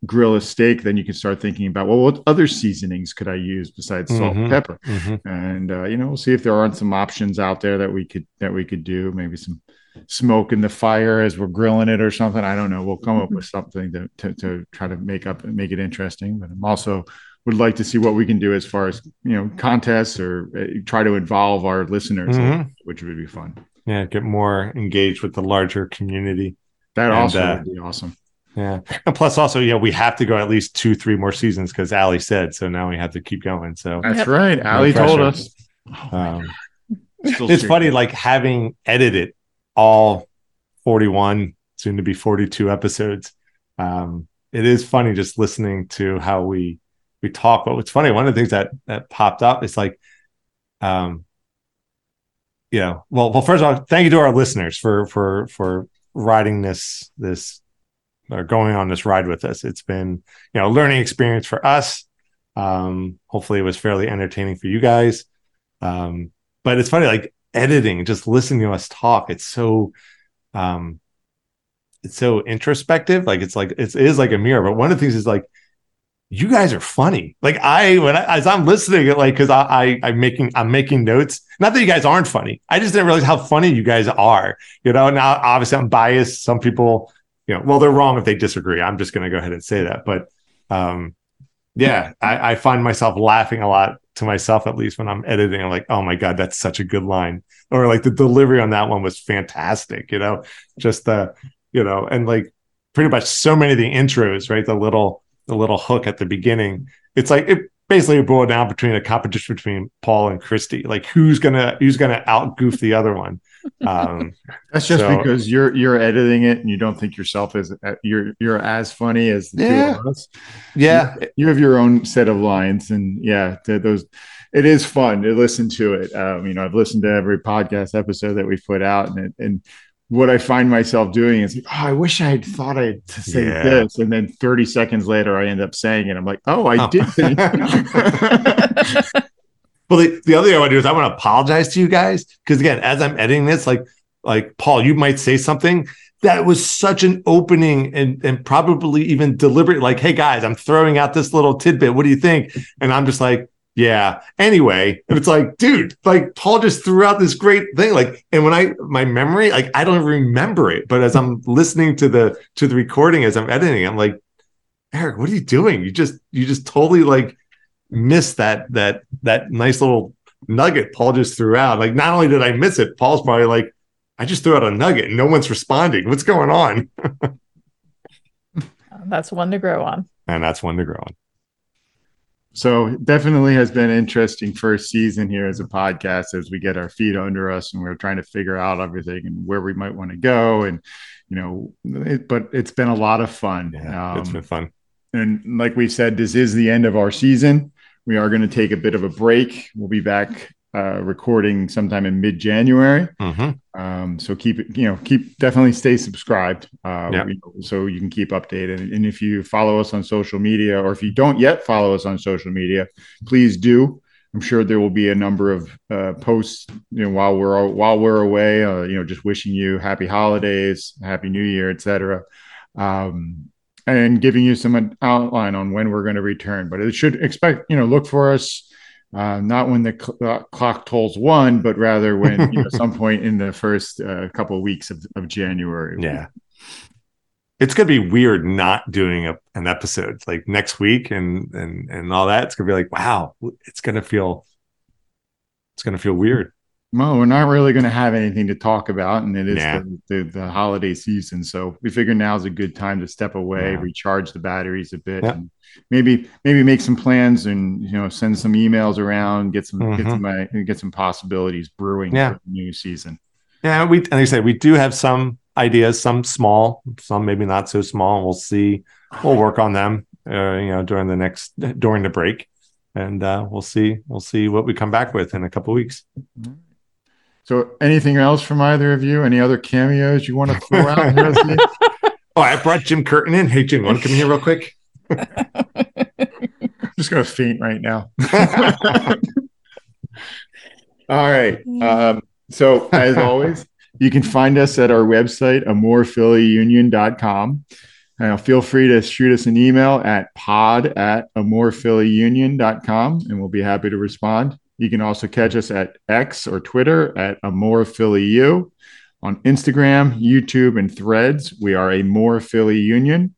grill 0.06 0.36
a 0.36 0.42
steak, 0.42 0.84
then 0.84 0.98
you 0.98 1.04
can 1.04 1.16
start 1.16 1.42
thinking 1.42 1.66
about, 1.68 1.88
well, 1.88 2.00
what 2.00 2.22
other 2.28 2.46
seasonings 2.48 3.12
could 3.12 3.28
I 3.28 3.36
use 3.36 3.72
besides 3.72 4.16
salt 4.16 4.36
and 4.38 4.46
Mhm. 4.48 4.50
pepper? 4.50 4.80
Mhm. 4.86 5.20
and 5.26 5.72
uh, 5.72 5.84
you 5.86 5.98
know 5.98 6.08
we'll 6.08 6.18
see 6.18 6.34
if 6.34 6.44
there 6.44 6.54
aren't 6.54 6.78
some 6.78 6.94
options 6.94 7.40
out 7.40 7.60
there 7.60 7.80
that 7.80 7.92
we 7.92 8.06
could 8.06 8.26
that 8.40 8.54
we 8.54 8.64
could 8.64 8.84
do 8.84 9.12
maybe 9.14 9.36
some 9.36 9.60
smoke 10.08 10.54
in 10.54 10.62
the 10.62 10.70
fire 10.70 11.20
as 11.22 11.38
we're 11.38 11.48
grilling 11.48 11.90
it 11.90 12.00
or 12.02 12.12
something 12.12 12.44
i 12.44 12.56
don't 12.56 12.70
know 12.70 12.84
we'll 12.84 12.98
come 12.98 13.18
up 13.22 13.32
with 13.32 13.46
something 13.46 13.92
to, 13.92 14.10
to, 14.18 14.34
to 14.36 14.66
try 14.72 14.88
to 14.88 14.96
make 14.98 15.26
up 15.28 15.44
and 15.44 15.56
make 15.56 15.72
it 15.72 15.80
interesting 15.80 16.40
but 16.40 16.50
i'm 16.50 16.64
also 16.64 17.04
would 17.46 17.56
like 17.58 17.76
to 17.78 17.84
see 17.84 17.98
what 17.98 18.14
we 18.14 18.26
can 18.26 18.38
do 18.40 18.54
as 18.54 18.66
far 18.66 18.88
as 18.88 19.02
you 19.24 19.34
know 19.34 19.50
contests 19.58 20.20
or 20.20 20.50
uh, 20.58 20.66
try 20.86 21.04
to 21.04 21.16
involve 21.16 21.66
our 21.66 21.86
listeners 21.86 22.38
Mhm. 22.38 22.70
which 22.84 23.02
would 23.04 23.18
be 23.18 23.26
fun 23.26 23.58
Yeah, 23.86 24.06
get 24.06 24.24
more 24.24 24.72
engaged 24.76 25.24
with 25.24 25.34
the 25.34 25.42
larger 25.42 25.88
community. 25.88 26.56
that 26.96 27.06
And, 27.12 27.14
also 27.14 27.42
uh, 27.44 27.56
would 27.64 27.74
be 27.74 27.80
awesome 27.80 28.16
Yeah. 28.56 28.80
And 29.06 29.16
plus 29.16 29.38
also, 29.38 29.60
yeah, 29.60 29.76
we 29.76 29.92
have 29.92 30.16
to 30.18 30.26
go 30.26 30.36
at 30.38 30.50
least 30.50 30.76
two, 30.76 30.94
three 30.96 31.16
more 31.16 31.32
seasons 31.32 31.72
because 31.72 31.94
Ali 31.94 32.20
said 32.20 32.54
so 32.54 32.68
now 32.68 32.90
we 32.90 32.98
have 32.98 33.12
to 33.12 33.22
keep 33.22 33.42
going. 33.44 33.76
So 33.76 34.02
that's 34.04 34.20
Yep. 34.20 34.28
right 34.28 34.60
ali 34.66 34.92
told 34.94 35.20
us 35.22 35.50
Oh, 36.12 36.18
um 36.18 36.44
it's 37.24 37.64
funny 37.66 37.90
like 37.92 38.12
having 38.12 38.76
edited 38.86 39.34
all 39.80 40.28
41 40.84 41.54
soon 41.78 41.98
to 41.98 42.04
be 42.04 42.14
42 42.14 42.70
episodes. 42.70 43.34
Um 43.78 44.28
it 44.52 44.66
is 44.66 44.88
funny 44.88 45.14
just 45.14 45.38
listening 45.38 45.88
to 45.90 46.20
how 46.20 46.44
we 46.44 46.80
we 47.22 47.30
talk 47.30 47.66
but 47.66 47.76
what's 47.76 47.92
funny 47.92 48.12
one 48.12 48.28
of 48.28 48.34
the 48.34 48.40
things 48.40 48.50
that 48.50 48.72
that 48.88 49.10
popped 49.10 49.44
up 49.44 49.64
is 49.64 49.78
like 49.78 50.00
um 50.82 51.24
you 52.72 52.80
know 52.80 53.06
well 53.10 53.32
well 53.32 53.42
first 53.42 53.64
of 53.64 53.68
all 53.70 53.86
thank 53.86 54.06
you 54.06 54.10
to 54.10 54.20
our 54.20 54.34
listeners 54.34 54.78
for 54.78 55.06
for 55.06 55.48
for 55.48 55.88
riding 56.14 56.62
this 56.62 57.12
this 57.18 57.62
or 58.32 58.44
going 58.44 58.76
on 58.76 58.88
this 58.88 59.06
ride 59.06 59.28
with 59.28 59.44
us. 59.44 59.64
It's 59.64 59.82
been 59.82 60.24
you 60.54 60.62
know 60.62 60.68
a 60.68 60.76
learning 60.78 61.00
experience 61.02 61.46
for 61.46 61.66
us. 61.66 62.06
Um 62.56 63.20
hopefully 63.28 63.60
it 63.60 63.64
was 63.64 63.78
fairly 63.78 64.08
entertaining 64.08 64.58
for 64.58 64.68
you 64.68 64.80
guys. 64.80 65.26
Um 65.82 66.32
but 66.64 66.78
it's 66.78 66.90
funny 66.90 67.08
like 67.08 67.34
editing 67.54 68.06
just 68.06 68.28
listening 68.28 68.62
to 68.62 68.72
us 68.72 68.88
talk 68.90 69.30
it's 69.30 69.46
so 69.46 69.92
um 70.54 71.00
it's 72.04 72.16
so 72.16 72.42
introspective 72.42 73.26
like 73.26 73.42
it's 73.42 73.56
like 73.56 73.74
it's, 73.78 73.96
it 73.96 74.06
is 74.06 74.18
like 74.18 74.32
a 74.32 74.38
mirror 74.38 74.64
but 74.70 74.78
one 74.78 74.92
of 74.92 74.98
the 74.98 75.02
things 75.02 75.16
is 75.16 75.28
like 75.28 75.44
you 76.30 76.48
guys 76.48 76.74
are 76.74 76.80
funny. 76.80 77.36
Like 77.42 77.58
i 77.58 77.98
when 77.98 78.16
I, 78.16 78.38
as 78.38 78.46
i'm 78.46 78.66
listening 78.66 79.08
it 79.08 79.18
like 79.18 79.34
because 79.34 79.50
I, 79.50 79.64
I 79.64 80.00
i'm 80.04 80.20
making 80.20 80.52
i'm 80.56 80.72
making 80.72 81.04
notes. 81.04 81.42
Not 81.60 81.74
that 81.74 81.82
you 81.82 81.88
guys 81.88 82.06
aren't 82.06 82.28
funny 82.28 82.62
i 82.70 82.80
just 82.80 82.94
didn't 82.94 83.08
realize 83.08 83.24
how 83.24 83.38
funny 83.38 83.70
you 83.70 83.84
guys 83.84 84.08
are 84.08 84.58
you 84.84 84.94
know? 84.94 85.10
Now 85.10 85.40
obviously 85.44 85.78
i'm 85.78 85.90
biased. 85.90 86.44
Some 86.44 86.60
people 86.60 87.12
you 87.48 87.56
know 87.56 87.64
well 87.66 87.80
they're 87.80 87.92
wrong 87.92 88.18
if 88.18 88.26
they 88.26 88.36
disagree. 88.36 88.82
I'm 88.82 88.98
just 88.98 89.14
going 89.14 89.24
to 89.24 89.30
go 89.30 89.38
ahead 89.38 89.54
and 89.54 89.64
say 89.64 89.84
that 89.84 90.06
but 90.06 90.30
um 90.70 91.16
yeah 91.76 92.14
I, 92.22 92.52
I 92.52 92.56
find 92.56 92.84
myself 92.84 93.18
laughing 93.18 93.62
a 93.62 93.68
lot 93.68 93.98
to 94.20 94.26
myself 94.26 94.68
at 94.68 94.76
least 94.76 94.98
when 94.98 95.08
i'm 95.08 95.24
editing 95.26 95.62
i'm 95.62 95.70
like 95.70 95.86
oh 95.90 96.02
my 96.02 96.16
god 96.16 96.38
that's 96.38 96.58
such 96.58 96.80
a 96.80 96.84
good 96.84 97.04
line. 97.04 97.44
Or 97.72 97.88
like 97.88 98.04
the 98.04 98.12
delivery 98.12 98.60
on 98.60 98.72
that 98.72 98.90
one 98.90 99.04
was 99.04 99.20
fantastic 99.20 100.12
you 100.12 100.20
know? 100.20 100.44
Just 100.78 101.06
the 101.06 101.34
you 101.72 101.84
know 101.84 102.08
and 102.10 102.28
like 102.28 102.54
pretty 102.94 103.10
much 103.10 103.26
so 103.26 103.56
many 103.56 103.74
of 103.74 103.78
the 103.78 103.92
intros 103.92 104.50
right 104.50 104.66
the 104.66 104.76
little 104.76 105.24
the 105.48 105.56
little 105.56 105.78
hook 105.78 106.08
at 106.08 106.18
the 106.18 106.26
beginning 106.26 106.88
it's 107.16 107.30
like 107.30 107.48
it 107.48 107.72
basically 107.88 108.22
boiled 108.22 108.50
down 108.50 108.68
between 108.68 108.94
a 108.94 109.02
competition 109.02 109.56
between 109.56 109.90
paul 110.02 110.30
and 110.30 110.42
christy. 110.42 110.84
Like 110.84 111.06
who's 111.08 111.40
gonna 111.40 111.78
who's 111.80 111.98
gonna 111.98 112.24
out 112.26 112.58
goof 112.58 112.80
the 112.80 112.94
other 112.94 113.14
one 113.14 113.42
um 113.86 114.34
That's 114.74 114.88
just 114.88 115.02
So- 115.02 115.18
because 115.18 115.50
you're 115.50 115.76
you're 115.76 116.00
editing 116.00 116.44
it 116.44 116.60
and 116.60 116.70
you 116.70 116.78
don't 116.78 117.00
think 117.00 117.18
yourself 117.18 117.56
as 117.56 117.72
you're 118.04 118.34
you're 118.40 118.60
as 118.60 118.92
funny 118.92 119.30
as 119.30 119.52
the 119.52 119.64
Yeah. 119.64 119.94
two 119.94 120.00
of 120.00 120.08
us. 120.08 120.28
yeah 120.76 121.16
You 121.36 121.48
have 121.48 121.60
your 121.60 121.78
own 121.78 122.06
set 122.06 122.28
of 122.28 122.38
lines, 122.38 122.92
and 122.92 123.24
yeah, 123.24 123.58
th- 123.66 123.82
those. 123.82 124.06
It 124.52 124.66
is 124.66 124.84
fun 124.84 125.22
to 125.22 125.36
listen 125.36 125.70
to 125.70 125.94
it. 125.94 126.12
Um, 126.16 126.48
you 126.48 126.56
know, 126.56 126.66
I've 126.66 126.74
listened 126.74 127.04
to 127.04 127.10
every 127.10 127.38
podcast 127.40 127.94
episode 127.94 128.34
that 128.34 128.48
we 128.48 128.58
put 128.58 128.82
out, 128.82 129.10
and 129.10 129.20
it, 129.28 129.34
and 129.38 129.62
what 130.08 130.28
I 130.32 130.40
find 130.40 130.72
myself 130.72 131.12
doing 131.12 131.42
is 131.44 131.56
like, 131.56 131.66
oh, 131.68 131.88
I 131.90 131.94
wish 131.94 132.20
I 132.20 132.30
had 132.32 132.44
thought 132.44 132.76
I 132.76 132.86
would 132.86 133.08
say 133.12 133.46
Yeah. 133.46 133.62
this, 133.62 134.00
and 134.00 134.12
then 134.12 134.28
30 134.28 134.66
seconds 134.66 135.06
later, 135.06 135.38
I 135.38 135.46
end 135.46 135.62
up 135.62 135.76
saying 135.76 136.08
it. 136.08 136.18
I'm 136.18 136.26
like, 136.26 136.40
oh, 136.48 136.66
I 136.66 136.84
Oh. 136.84 136.90
did. 136.90 137.06
Well, 139.90 140.00
the, 140.00 140.22
the 140.26 140.36
other 140.36 140.48
thing 140.48 140.56
I 140.56 140.60
want 140.60 140.70
to 140.70 140.76
do 140.76 140.80
is 140.80 140.86
I 140.86 140.92
want 140.92 141.12
to 141.12 141.16
apologize 141.16 141.74
to 141.74 141.80
you 141.80 141.88
guys 141.88 142.26
because 142.46 142.60
again, 142.60 142.80
as 142.80 143.02
I'm 143.02 143.20
editing 143.20 143.46
this, 143.46 143.66
like 143.66 143.82
like 144.24 144.58
Paul, 144.58 144.84
you 144.86 144.94
might 144.94 145.20
say 145.20 145.38
something 145.38 145.88
that 146.22 146.46
was 146.46 146.70
such 146.70 147.04
an 147.04 147.24
opening 147.26 147.94
and 147.94 148.24
and 148.24 148.46
probably 148.46 149.04
even 149.04 149.38
deliberate. 149.38 149.82
Like, 149.82 150.00
hey 150.00 150.14
guys, 150.14 150.44
I'm 150.44 150.56
throwing 150.56 150.98
out 150.98 151.14
this 151.14 151.34
little 151.34 151.56
tidbit. 151.56 151.94
What 151.94 152.04
do 152.04 152.10
you 152.10 152.18
think? 152.18 152.56
And 152.82 152.94
I'm 152.94 153.06
just 153.06 153.22
like, 153.22 153.50
yeah. 153.76 154.22
Anyway, 154.38 155.02
and 155.08 155.18
it's 155.18 155.28
like, 155.28 155.58
dude, 155.58 155.96
like 156.04 156.36
Paul 156.36 156.60
just 156.60 156.84
threw 156.84 157.04
out 157.04 157.20
this 157.20 157.34
great 157.34 157.66
thing. 157.78 157.94
Like, 157.94 158.26
and 158.32 158.44
when 158.44 158.54
I 158.54 158.74
my 158.80 159.06
memory, 159.06 159.52
like 159.52 159.72
I 159.74 159.84
don't 159.84 160.04
remember 160.04 160.70
it, 160.70 160.88
but 160.88 161.02
as 161.02 161.16
I'm 161.16 161.42
listening 161.46 161.96
to 161.98 162.10
the 162.10 162.38
to 162.56 162.68
the 162.68 162.76
recording 162.76 163.24
as 163.24 163.38
I'm 163.38 163.50
editing, 163.50 163.88
I'm 163.88 163.98
like, 163.98 164.22
Eric, 164.94 165.18
what 165.18 165.30
are 165.30 165.34
you 165.34 165.42
doing? 165.42 165.84
You 165.84 165.92
just 165.92 166.16
you 166.32 166.46
just 166.46 166.68
totally 166.68 167.04
like 167.04 167.38
missed 167.90 168.38
that 168.38 168.72
that 168.74 169.04
that 169.24 169.52
nice 169.52 169.82
little 169.82 170.16
nugget 170.48 170.94
Paul 170.94 171.14
just 171.14 171.36
threw 171.38 171.56
out. 171.56 171.80
Like, 171.80 171.94
not 171.96 172.14
only 172.14 172.28
did 172.28 172.42
I 172.42 172.52
miss 172.54 172.80
it, 172.80 172.98
Paul's 172.98 173.22
probably 173.22 173.46
like, 173.46 173.74
I 174.18 174.26
just 174.26 174.44
threw 174.44 174.56
out 174.56 174.64
a 174.64 174.72
nugget 174.72 175.06
and 175.06 175.18
no 175.18 175.26
one's 175.26 175.50
responding. 175.50 176.08
What's 176.10 176.24
going 176.24 176.50
on? 176.50 176.90
that's 179.06 179.32
one 179.32 179.52
to 179.52 179.60
grow 179.60 179.84
on. 179.84 180.08
And 180.28 180.44
that's 180.44 180.62
one 180.62 180.78
to 180.78 180.86
grow 180.86 181.00
on. 181.02 181.16
So 182.54 182.96
definitely 182.98 183.54
has 183.54 183.72
been 183.72 183.90
interesting 183.90 184.54
first 184.54 184.90
season 184.90 185.30
here 185.30 185.46
as 185.48 185.60
a 185.60 185.66
podcast 185.66 186.34
as 186.34 186.50
we 186.52 186.60
get 186.60 186.78
our 186.78 186.90
feet 186.90 187.16
under 187.16 187.52
us 187.52 187.74
and 187.74 187.82
we're 187.84 187.96
trying 187.96 188.18
to 188.18 188.24
figure 188.24 188.58
out 188.58 188.80
everything 188.80 189.26
and 189.26 189.46
where 189.46 189.62
we 189.62 189.74
might 189.74 189.94
want 189.94 190.12
to 190.12 190.18
go 190.18 190.64
and 190.64 190.84
you 191.30 191.36
know 191.38 191.74
it, 192.06 192.28
but 192.28 192.50
it's 192.52 192.72
been 192.72 192.88
a 192.88 192.96
lot 192.96 193.22
of 193.22 193.30
fun. 193.30 193.72
Yeah, 193.76 194.18
it's 194.20 194.30
Um, 194.30 194.34
been 194.34 194.42
fun. 194.44 194.72
and 195.14 195.60
like 195.60 195.76
we 195.76 195.88
said, 195.88 196.18
this 196.18 196.34
is 196.34 196.54
the 196.56 196.70
end 196.72 196.86
of 196.86 196.98
our 196.98 197.12
season. 197.12 197.72
We 198.10 198.18
are 198.18 198.28
going 198.28 198.42
to 198.42 198.48
take 198.48 198.72
a 198.72 198.78
bit 198.78 198.96
of 198.96 199.04
a 199.04 199.10
break. 199.10 199.70
We'll 199.76 199.88
be 199.88 200.00
back 200.00 200.52
uh, 200.76 201.00
recording 201.04 201.70
sometime 201.70 202.08
in 202.08 202.20
mid 202.20 202.40
January. 202.40 203.08
hmm 203.20 203.52
Um, 203.76 204.18
so 204.18 204.36
keep 204.36 204.58
it, 204.60 204.76
you 204.76 204.86
know, 204.86 204.98
keep 205.04 205.38
definitely 205.38 205.74
stay 205.74 205.96
subscribed. 205.96 206.68
Uh, 206.84 207.12
Yeah. 207.14 207.26
we- 207.26 207.40
so 207.62 207.86
you 207.86 208.00
can 208.00 208.10
keep 208.10 208.30
updated. 208.32 208.80
And 208.96 209.06
if 209.06 209.22
you 209.22 209.44
follow 209.44 209.80
us 209.80 209.94
on 209.94 210.02
social 210.04 210.40
media, 210.40 210.82
or 210.84 210.92
if 210.92 211.04
you 211.04 211.12
don't 211.14 211.38
yet 211.38 211.64
follow 211.64 211.94
us 211.94 212.08
on 212.08 212.18
social 212.18 212.52
media, 212.52 212.88
please 213.28 213.58
do. 213.58 214.02
I'm 214.34 214.42
sure 214.42 214.64
there 214.64 214.80
will 214.80 214.96
be 215.04 215.10
a 215.10 215.16
number 215.26 215.52
of 215.52 215.62
uh, 215.92 216.14
posts, 216.14 216.66
you 216.90 217.04
know, 217.04 217.10
while 217.12 217.38
we're 217.38 217.68
while 217.68 218.00
we're 218.00 218.22
away. 218.30 218.64
Uh, 218.64 218.82
you 218.90 218.96
know, 218.98 219.04
just 219.04 219.24
wishing 219.24 219.54
you 219.54 219.78
happy 219.78 220.08
holidays, 220.08 220.94
happy 221.04 221.30
New 221.30 221.44
Year, 221.56 221.70
etc. 221.70 222.24
Um, 222.76 223.52
and 223.96 224.22
giving 224.22 224.44
you 224.44 224.56
some 224.56 224.98
outline 225.02 225.56
on 225.56 225.72
when 225.72 225.90
we're 225.90 226.04
going 226.04 226.16
to 226.16 226.22
return. 226.22 226.70
But 226.70 226.82
it 226.82 226.94
should 226.94 227.16
expect, 227.24 227.66
you 227.70 227.78
know, 227.78 227.86
look 227.86 228.08
for 228.08 228.32
us 228.32 228.70
uh, 229.14 229.42
not 229.42 229.70
when 229.70 229.82
the 229.84 229.98
cl- 230.00 230.18
uh, 230.30 230.44
clock 230.52 230.86
tolls 230.86 231.18
one, 231.18 231.62
but 231.62 231.78
rather 231.78 232.18
when 232.18 232.54
you 232.54 232.62
know 232.62 232.70
some 232.74 232.94
point 232.94 233.24
in 233.24 233.38
the 233.38 233.52
first 233.52 234.02
uh, 234.02 234.30
couple 234.30 234.56
of 234.56 234.62
weeks 234.62 234.92
of, 234.92 235.04
of 235.16 235.28
January. 235.28 235.98
Yeah. 236.00 236.28
It's 237.60 237.74
gonna 237.74 237.88
be 237.88 238.00
weird 238.00 238.46
not 238.46 238.90
doing 238.90 239.28
a, 239.28 239.38
an 239.56 239.68
episode 239.68 240.22
like 240.28 240.48
next 240.48 240.80
week 240.80 241.12
and 241.12 241.54
and 241.54 241.90
and 241.90 242.14
all 242.14 242.28
that. 242.28 242.46
It's 242.46 242.56
gonna 242.56 242.68
be 242.68 242.74
like, 242.74 242.92
wow, 242.92 243.36
it's 243.66 243.82
gonna 243.82 244.02
feel 244.02 244.46
it's 245.76 245.84
gonna 245.84 245.98
feel 245.98 246.14
weird. 246.14 246.54
Well, 246.92 247.20
we're 247.20 247.26
not 247.26 247.48
really 247.48 247.72
going 247.72 247.84
to 247.84 247.90
have 247.92 248.16
anything 248.16 248.48
to 248.48 248.56
talk 248.56 248.90
about, 248.90 249.22
and 249.22 249.38
it 249.38 249.48
is 249.48 249.58
Nah. 249.58 249.80
the, 249.82 250.00
the, 250.24 250.24
the 250.32 250.48
holiday 250.50 250.96
season. 250.96 251.44
So 251.44 251.78
we 251.84 251.92
figure 251.92 252.16
now 252.16 252.36
is 252.36 252.46
a 252.46 252.50
good 252.50 252.76
time 252.76 253.00
to 253.02 253.08
step 253.08 253.36
away, 253.36 253.74
Yeah. 253.74 253.80
recharge 253.80 254.32
the 254.34 254.40
batteries 254.40 254.92
a 254.94 254.98
bit, 254.98 255.24
Yeah. 255.24 255.34
and 255.34 255.52
maybe 255.92 256.28
maybe 256.44 256.64
make 256.64 256.82
some 256.82 256.96
plans, 256.96 257.46
and 257.46 257.84
you 257.84 257.92
know, 257.92 258.10
send 258.10 258.40
some 258.40 258.54
emails 258.54 258.98
around, 258.98 259.52
get 259.52 259.68
some 259.68 259.80
get 259.98 260.06
Mhm. 260.08 260.10
some 260.10 260.26
uh, 260.26 260.64
get 260.66 260.80
some 260.80 260.90
possibilities 260.90 261.70
brewing 261.70 262.16
Yeah. 262.16 262.34
for 262.34 262.40
the 262.46 262.52
new 262.52 262.74
season. 262.74 263.20
Yeah, 263.64 263.86
we 263.86 263.98
and 264.00 264.12
like 264.14 264.22
I 264.22 264.26
said, 264.26 264.44
we 264.44 264.54
do 264.54 264.74
have 264.74 264.96
some 264.96 265.38
ideas, 265.58 266.02
some 266.02 266.24
small, 266.24 266.82
some 267.00 267.24
maybe 267.24 267.46
not 267.46 267.70
so 267.70 267.82
small. 267.82 268.24
We'll 268.24 268.34
see. 268.34 268.84
We'll 269.24 269.36
work 269.38 269.60
on 269.60 269.74
them, 269.74 270.08
uh, 270.28 270.54
you 270.58 270.70
know, 270.70 270.82
during 270.82 271.06
the 271.08 271.16
next 271.18 271.54
during 271.80 272.02
the 272.02 272.10
break, 272.10 272.48
and 272.96 273.22
uh, 273.22 273.46
we'll 273.48 273.62
see. 273.62 273.98
We'll 274.08 274.22
see 274.22 274.48
what 274.50 274.66
we 274.66 274.74
come 274.74 274.90
back 274.90 275.14
with 275.14 275.36
in 275.36 275.44
a 275.44 275.50
couple 275.52 275.76
weeks. 275.76 276.04
So, 277.50 277.72
anything 277.82 278.18
else 278.18 278.44
from 278.44 278.62
either 278.62 278.94
of 278.94 279.04
you? 279.04 279.24
Any 279.24 279.40
other 279.40 279.58
cameos 279.58 280.28
you 280.28 280.36
want 280.36 280.52
to 280.52 280.60
throw 280.60 280.88
out? 280.88 281.16
here? 281.16 281.34
oh, 282.36 282.44
I 282.44 282.62
brought 282.62 282.82
Jim 282.82 283.04
Curtin 283.04 283.34
in. 283.34 283.48
Hey, 283.48 283.64
Jim, 283.64 283.82
want 283.82 284.00
to 284.00 284.08
come 284.08 284.16
here 284.16 284.28
real 284.28 284.40
quick? 284.40 284.76
I'm 285.10 285.18
just 287.00 287.10
going 287.10 287.24
to 287.24 287.26
faint 287.26 287.60
right 287.60 287.82
now. 287.82 288.12
All 291.10 291.10
right. 291.10 291.66
Um, 291.82 292.22
so, 292.52 292.88
as 292.90 293.18
always, 293.18 293.66
you 294.00 294.12
can 294.12 294.22
find 294.22 294.60
us 294.60 294.78
at 294.78 294.92
our 294.92 295.02
website, 295.02 295.66
amorephillyunion.com. 295.66 297.66
Uh, 298.20 298.38
feel 298.38 298.62
free 298.62 298.90
to 298.90 299.02
shoot 299.02 299.34
us 299.34 299.48
an 299.48 299.58
email 299.58 300.04
at 300.06 300.32
pod 300.36 300.86
at 300.86 301.34
amorephillyunion.com 301.34 303.22
and 303.28 303.40
we'll 303.40 303.50
be 303.50 303.64
happy 303.64 303.90
to 303.90 303.98
respond. 303.98 304.56
You 304.80 304.90
can 304.90 305.02
also 305.02 305.28
catch 305.28 305.56
us 305.58 305.72
at 305.72 305.98
X 306.08 306.48
or 306.48 306.62
Twitter 306.62 307.16
at 307.18 307.42
amorephillyu. 307.42 308.72
On 309.22 309.36
Instagram, 309.44 310.18
YouTube, 310.18 310.80
and 310.80 310.90
threads, 310.96 311.54
we 311.60 311.74
are 311.74 311.92
a 311.92 312.04
More 312.04 312.40
Philly 312.40 312.80
Union. 312.80 313.36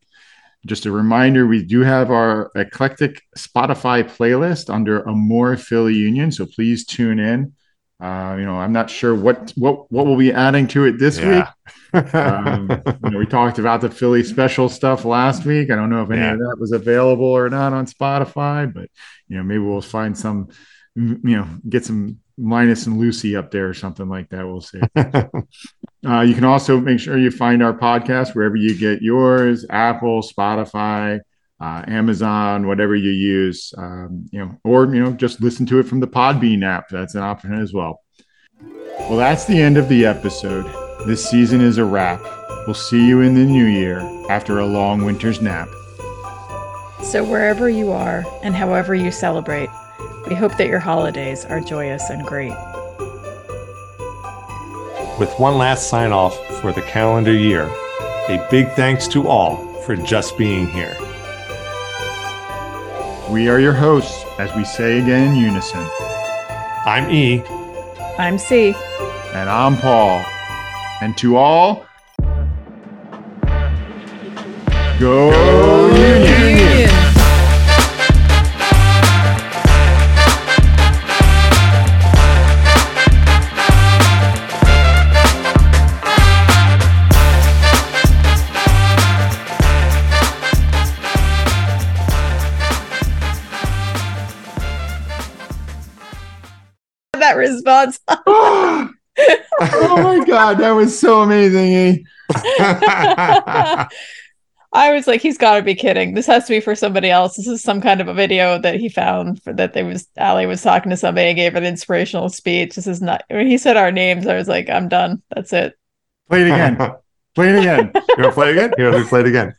Just 0.68 0.86
a 0.86 0.92
reminder, 0.92 1.48
we 1.48 1.64
do 1.64 1.82
have 1.82 2.12
our 2.12 2.52
eclectic 2.56 3.24
Spotify 3.36 4.04
playlist 4.04 4.72
under 4.72 5.02
a 5.02 5.14
More 5.14 5.58
Philly 5.58 5.96
Union. 5.96 6.32
So 6.32 6.46
please 6.46 6.86
tune 6.86 7.20
in. 7.20 7.54
Uh, 8.00 8.36
you 8.38 8.46
know, 8.46 8.58
I'm 8.58 8.72
not 8.72 8.92
sure 8.92 9.16
what 9.16 9.52
what 9.56 9.92
what 9.92 10.06
we'll 10.06 10.18
be 10.18 10.32
adding 10.32 10.68
to 10.68 10.86
it 10.86 11.00
this 11.00 11.18
yeah. 11.18 11.50
week. 11.94 12.14
um, 12.14 12.70
you 13.04 13.10
know, 13.10 13.18
we 13.18 13.26
talked 13.26 13.58
about 13.58 13.82
the 13.82 13.90
Philly 13.90 14.24
special 14.24 14.70
stuff 14.70 15.06
last 15.06 15.46
week. 15.46 15.72
I 15.72 15.76
don't 15.76 15.90
know 15.90 16.04
if 16.04 16.12
any 16.12 16.22
yeah. 16.22 16.34
of 16.34 16.40
that 16.40 16.58
was 16.60 16.72
available 16.72 17.26
or 17.26 17.50
not 17.50 17.74
on 17.74 17.88
Spotify, 17.88 18.72
but 18.72 18.90
you 19.28 19.38
know, 19.38 19.44
maybe 19.44 19.60
we'll 19.60 19.82
find 19.82 20.16
some. 20.16 20.50
You 20.96 21.20
know, 21.24 21.48
get 21.70 21.86
some 21.86 22.20
Linus 22.38 22.88
and 22.88 22.98
Lucy 22.98 23.36
up 23.36 23.52
there 23.52 23.70
or 23.70 23.74
something 23.74 24.10
like 24.10 24.30
that. 24.30 24.46
We'll 24.46 24.62
see. 24.62 24.82
uh, 24.96 26.22
you 26.22 26.34
can 26.34 26.44
also 26.44 26.80
make 26.80 27.00
sure 27.00 27.18
you 27.18 27.32
find 27.32 27.64
our 27.64 27.74
podcast 27.74 28.36
wherever 28.36 28.56
you 28.56 28.78
get 28.78 29.02
yours: 29.02 29.66
Apple, 29.70 30.22
Spotify, 30.22 31.20
uh, 31.62 31.84
Amazon, 31.88 32.68
whatever 32.68 32.96
you 32.96 33.12
use. 33.12 33.74
Um, 33.78 34.26
you 34.32 34.40
know, 34.40 34.58
or 34.64 34.86
you 34.94 35.04
know, 35.04 35.12
just 35.12 35.42
listen 35.42 35.66
to 35.68 35.80
it 35.80 35.84
from 35.84 36.00
the 36.00 36.08
Podbean 36.08 36.64
app. 36.66 36.90
That's 36.90 37.16
an 37.16 37.22
option 37.22 37.54
as 37.54 37.74
well. 37.74 38.02
Well, 38.62 39.18
that's 39.18 39.46
the 39.46 39.62
end 39.62 39.78
of 39.78 39.88
the 39.90 40.06
episode. 40.06 40.66
This 41.06 41.28
season 41.28 41.62
is 41.62 41.78
a 41.78 41.86
wrap. 41.86 42.22
We'll 42.66 42.74
see 42.76 43.08
you 43.08 43.22
in 43.22 43.34
the 43.34 43.44
new 43.44 43.66
year 43.66 44.00
after 44.30 44.60
a 44.60 44.66
long 44.66 45.04
winter's 45.04 45.42
nap. 45.42 45.68
So, 47.04 47.24
wherever 47.24 47.70
you 47.70 47.92
are 47.92 48.24
and 48.44 48.56
however 48.56 48.94
you 48.94 49.12
celebrate, 49.12 49.70
we 50.28 50.36
hope 50.36 50.58
that 50.58 50.68
your 50.68 50.80
holidays 50.80 51.46
are 51.46 51.60
joyous 51.60 52.10
and 52.10 52.26
great. 52.26 52.54
With 55.20 55.34
one 55.38 55.58
last 55.58 55.90
sign 55.90 56.12
off 56.12 56.36
for 56.62 56.72
the 56.72 56.82
calendar 56.84 57.34
year, 57.34 57.64
a 58.30 58.48
big 58.50 58.72
thanks 58.72 59.08
to 59.10 59.28
all 59.28 59.58
for 59.84 59.96
just 59.96 60.38
being 60.38 60.68
here. 60.68 60.96
We 63.30 63.48
are 63.50 63.60
your 63.60 63.74
hosts, 63.74 64.26
as 64.40 64.54
we 64.56 64.64
say 64.64 65.00
again 65.00 65.36
in 65.36 65.44
unison. 65.44 65.88
I'm 66.86 67.10
E. 67.10 67.44
I'm 68.18 68.38
C. 68.38 68.76
And 69.34 69.50
I'm 69.50 69.78
Paul. 69.78 70.24
And 71.02 71.18
to 71.18 71.38
all, 71.38 71.86
go, 75.00 75.32
go 75.32 75.88
Union! 75.96 76.22
Union. 76.22 76.31
God, 100.42 100.58
that 100.60 100.72
was 100.72 100.98
so 100.98 101.22
amazing. 101.22 101.74
Eh? 101.74 101.98
I 104.74 104.94
was 104.94 105.06
like, 105.06 105.22
he's 105.22 105.38
got 105.38 105.58
to 105.58 105.62
be 105.62 105.76
kidding. 105.76 106.14
This 106.14 106.28
has 106.28 106.46
to 106.46 106.54
be 106.54 106.62
for 106.62 106.76
somebody 106.76 107.10
else. 107.10 107.36
This 107.36 107.48
is 107.48 107.62
some 107.62 107.82
kind 107.82 108.00
of 108.00 108.08
a 108.08 108.14
video 108.14 108.58
that 108.60 108.80
he 108.80 108.88
found 108.88 109.44
for 109.44 109.52
that. 109.54 109.74
They 109.74 109.84
was 109.84 110.08
Ali 110.18 110.46
was 110.46 110.62
talking 110.62 110.90
to 110.92 110.98
somebody 110.98 111.28
and 111.28 111.36
gave 111.36 111.56
an 111.56 111.66
inspirational 111.66 112.30
speech. 112.30 112.76
This 112.76 112.88
is 112.88 113.02
not 113.02 113.24
when 113.30 113.48
he 113.48 113.58
said 113.58 113.76
our 113.76 113.92
names. 113.92 114.28
I 114.28 114.36
was 114.36 114.48
like, 114.48 114.70
I'm 114.70 114.88
done. 114.88 115.22
That's 115.36 115.52
it. 115.52 115.78
Play 116.30 116.44
it 116.44 116.48
again. 116.48 116.78
play 117.36 117.50
it 117.50 117.60
again. 117.60 117.92
You 117.94 118.24
want 118.24 118.24
to 118.24 118.32
play 118.32 118.50
it 118.50 118.58
again? 118.58 118.74
You 118.78 118.86
want 118.86 119.04
to 119.04 119.10
play 119.10 119.20
it 119.20 119.28
again? 119.28 119.56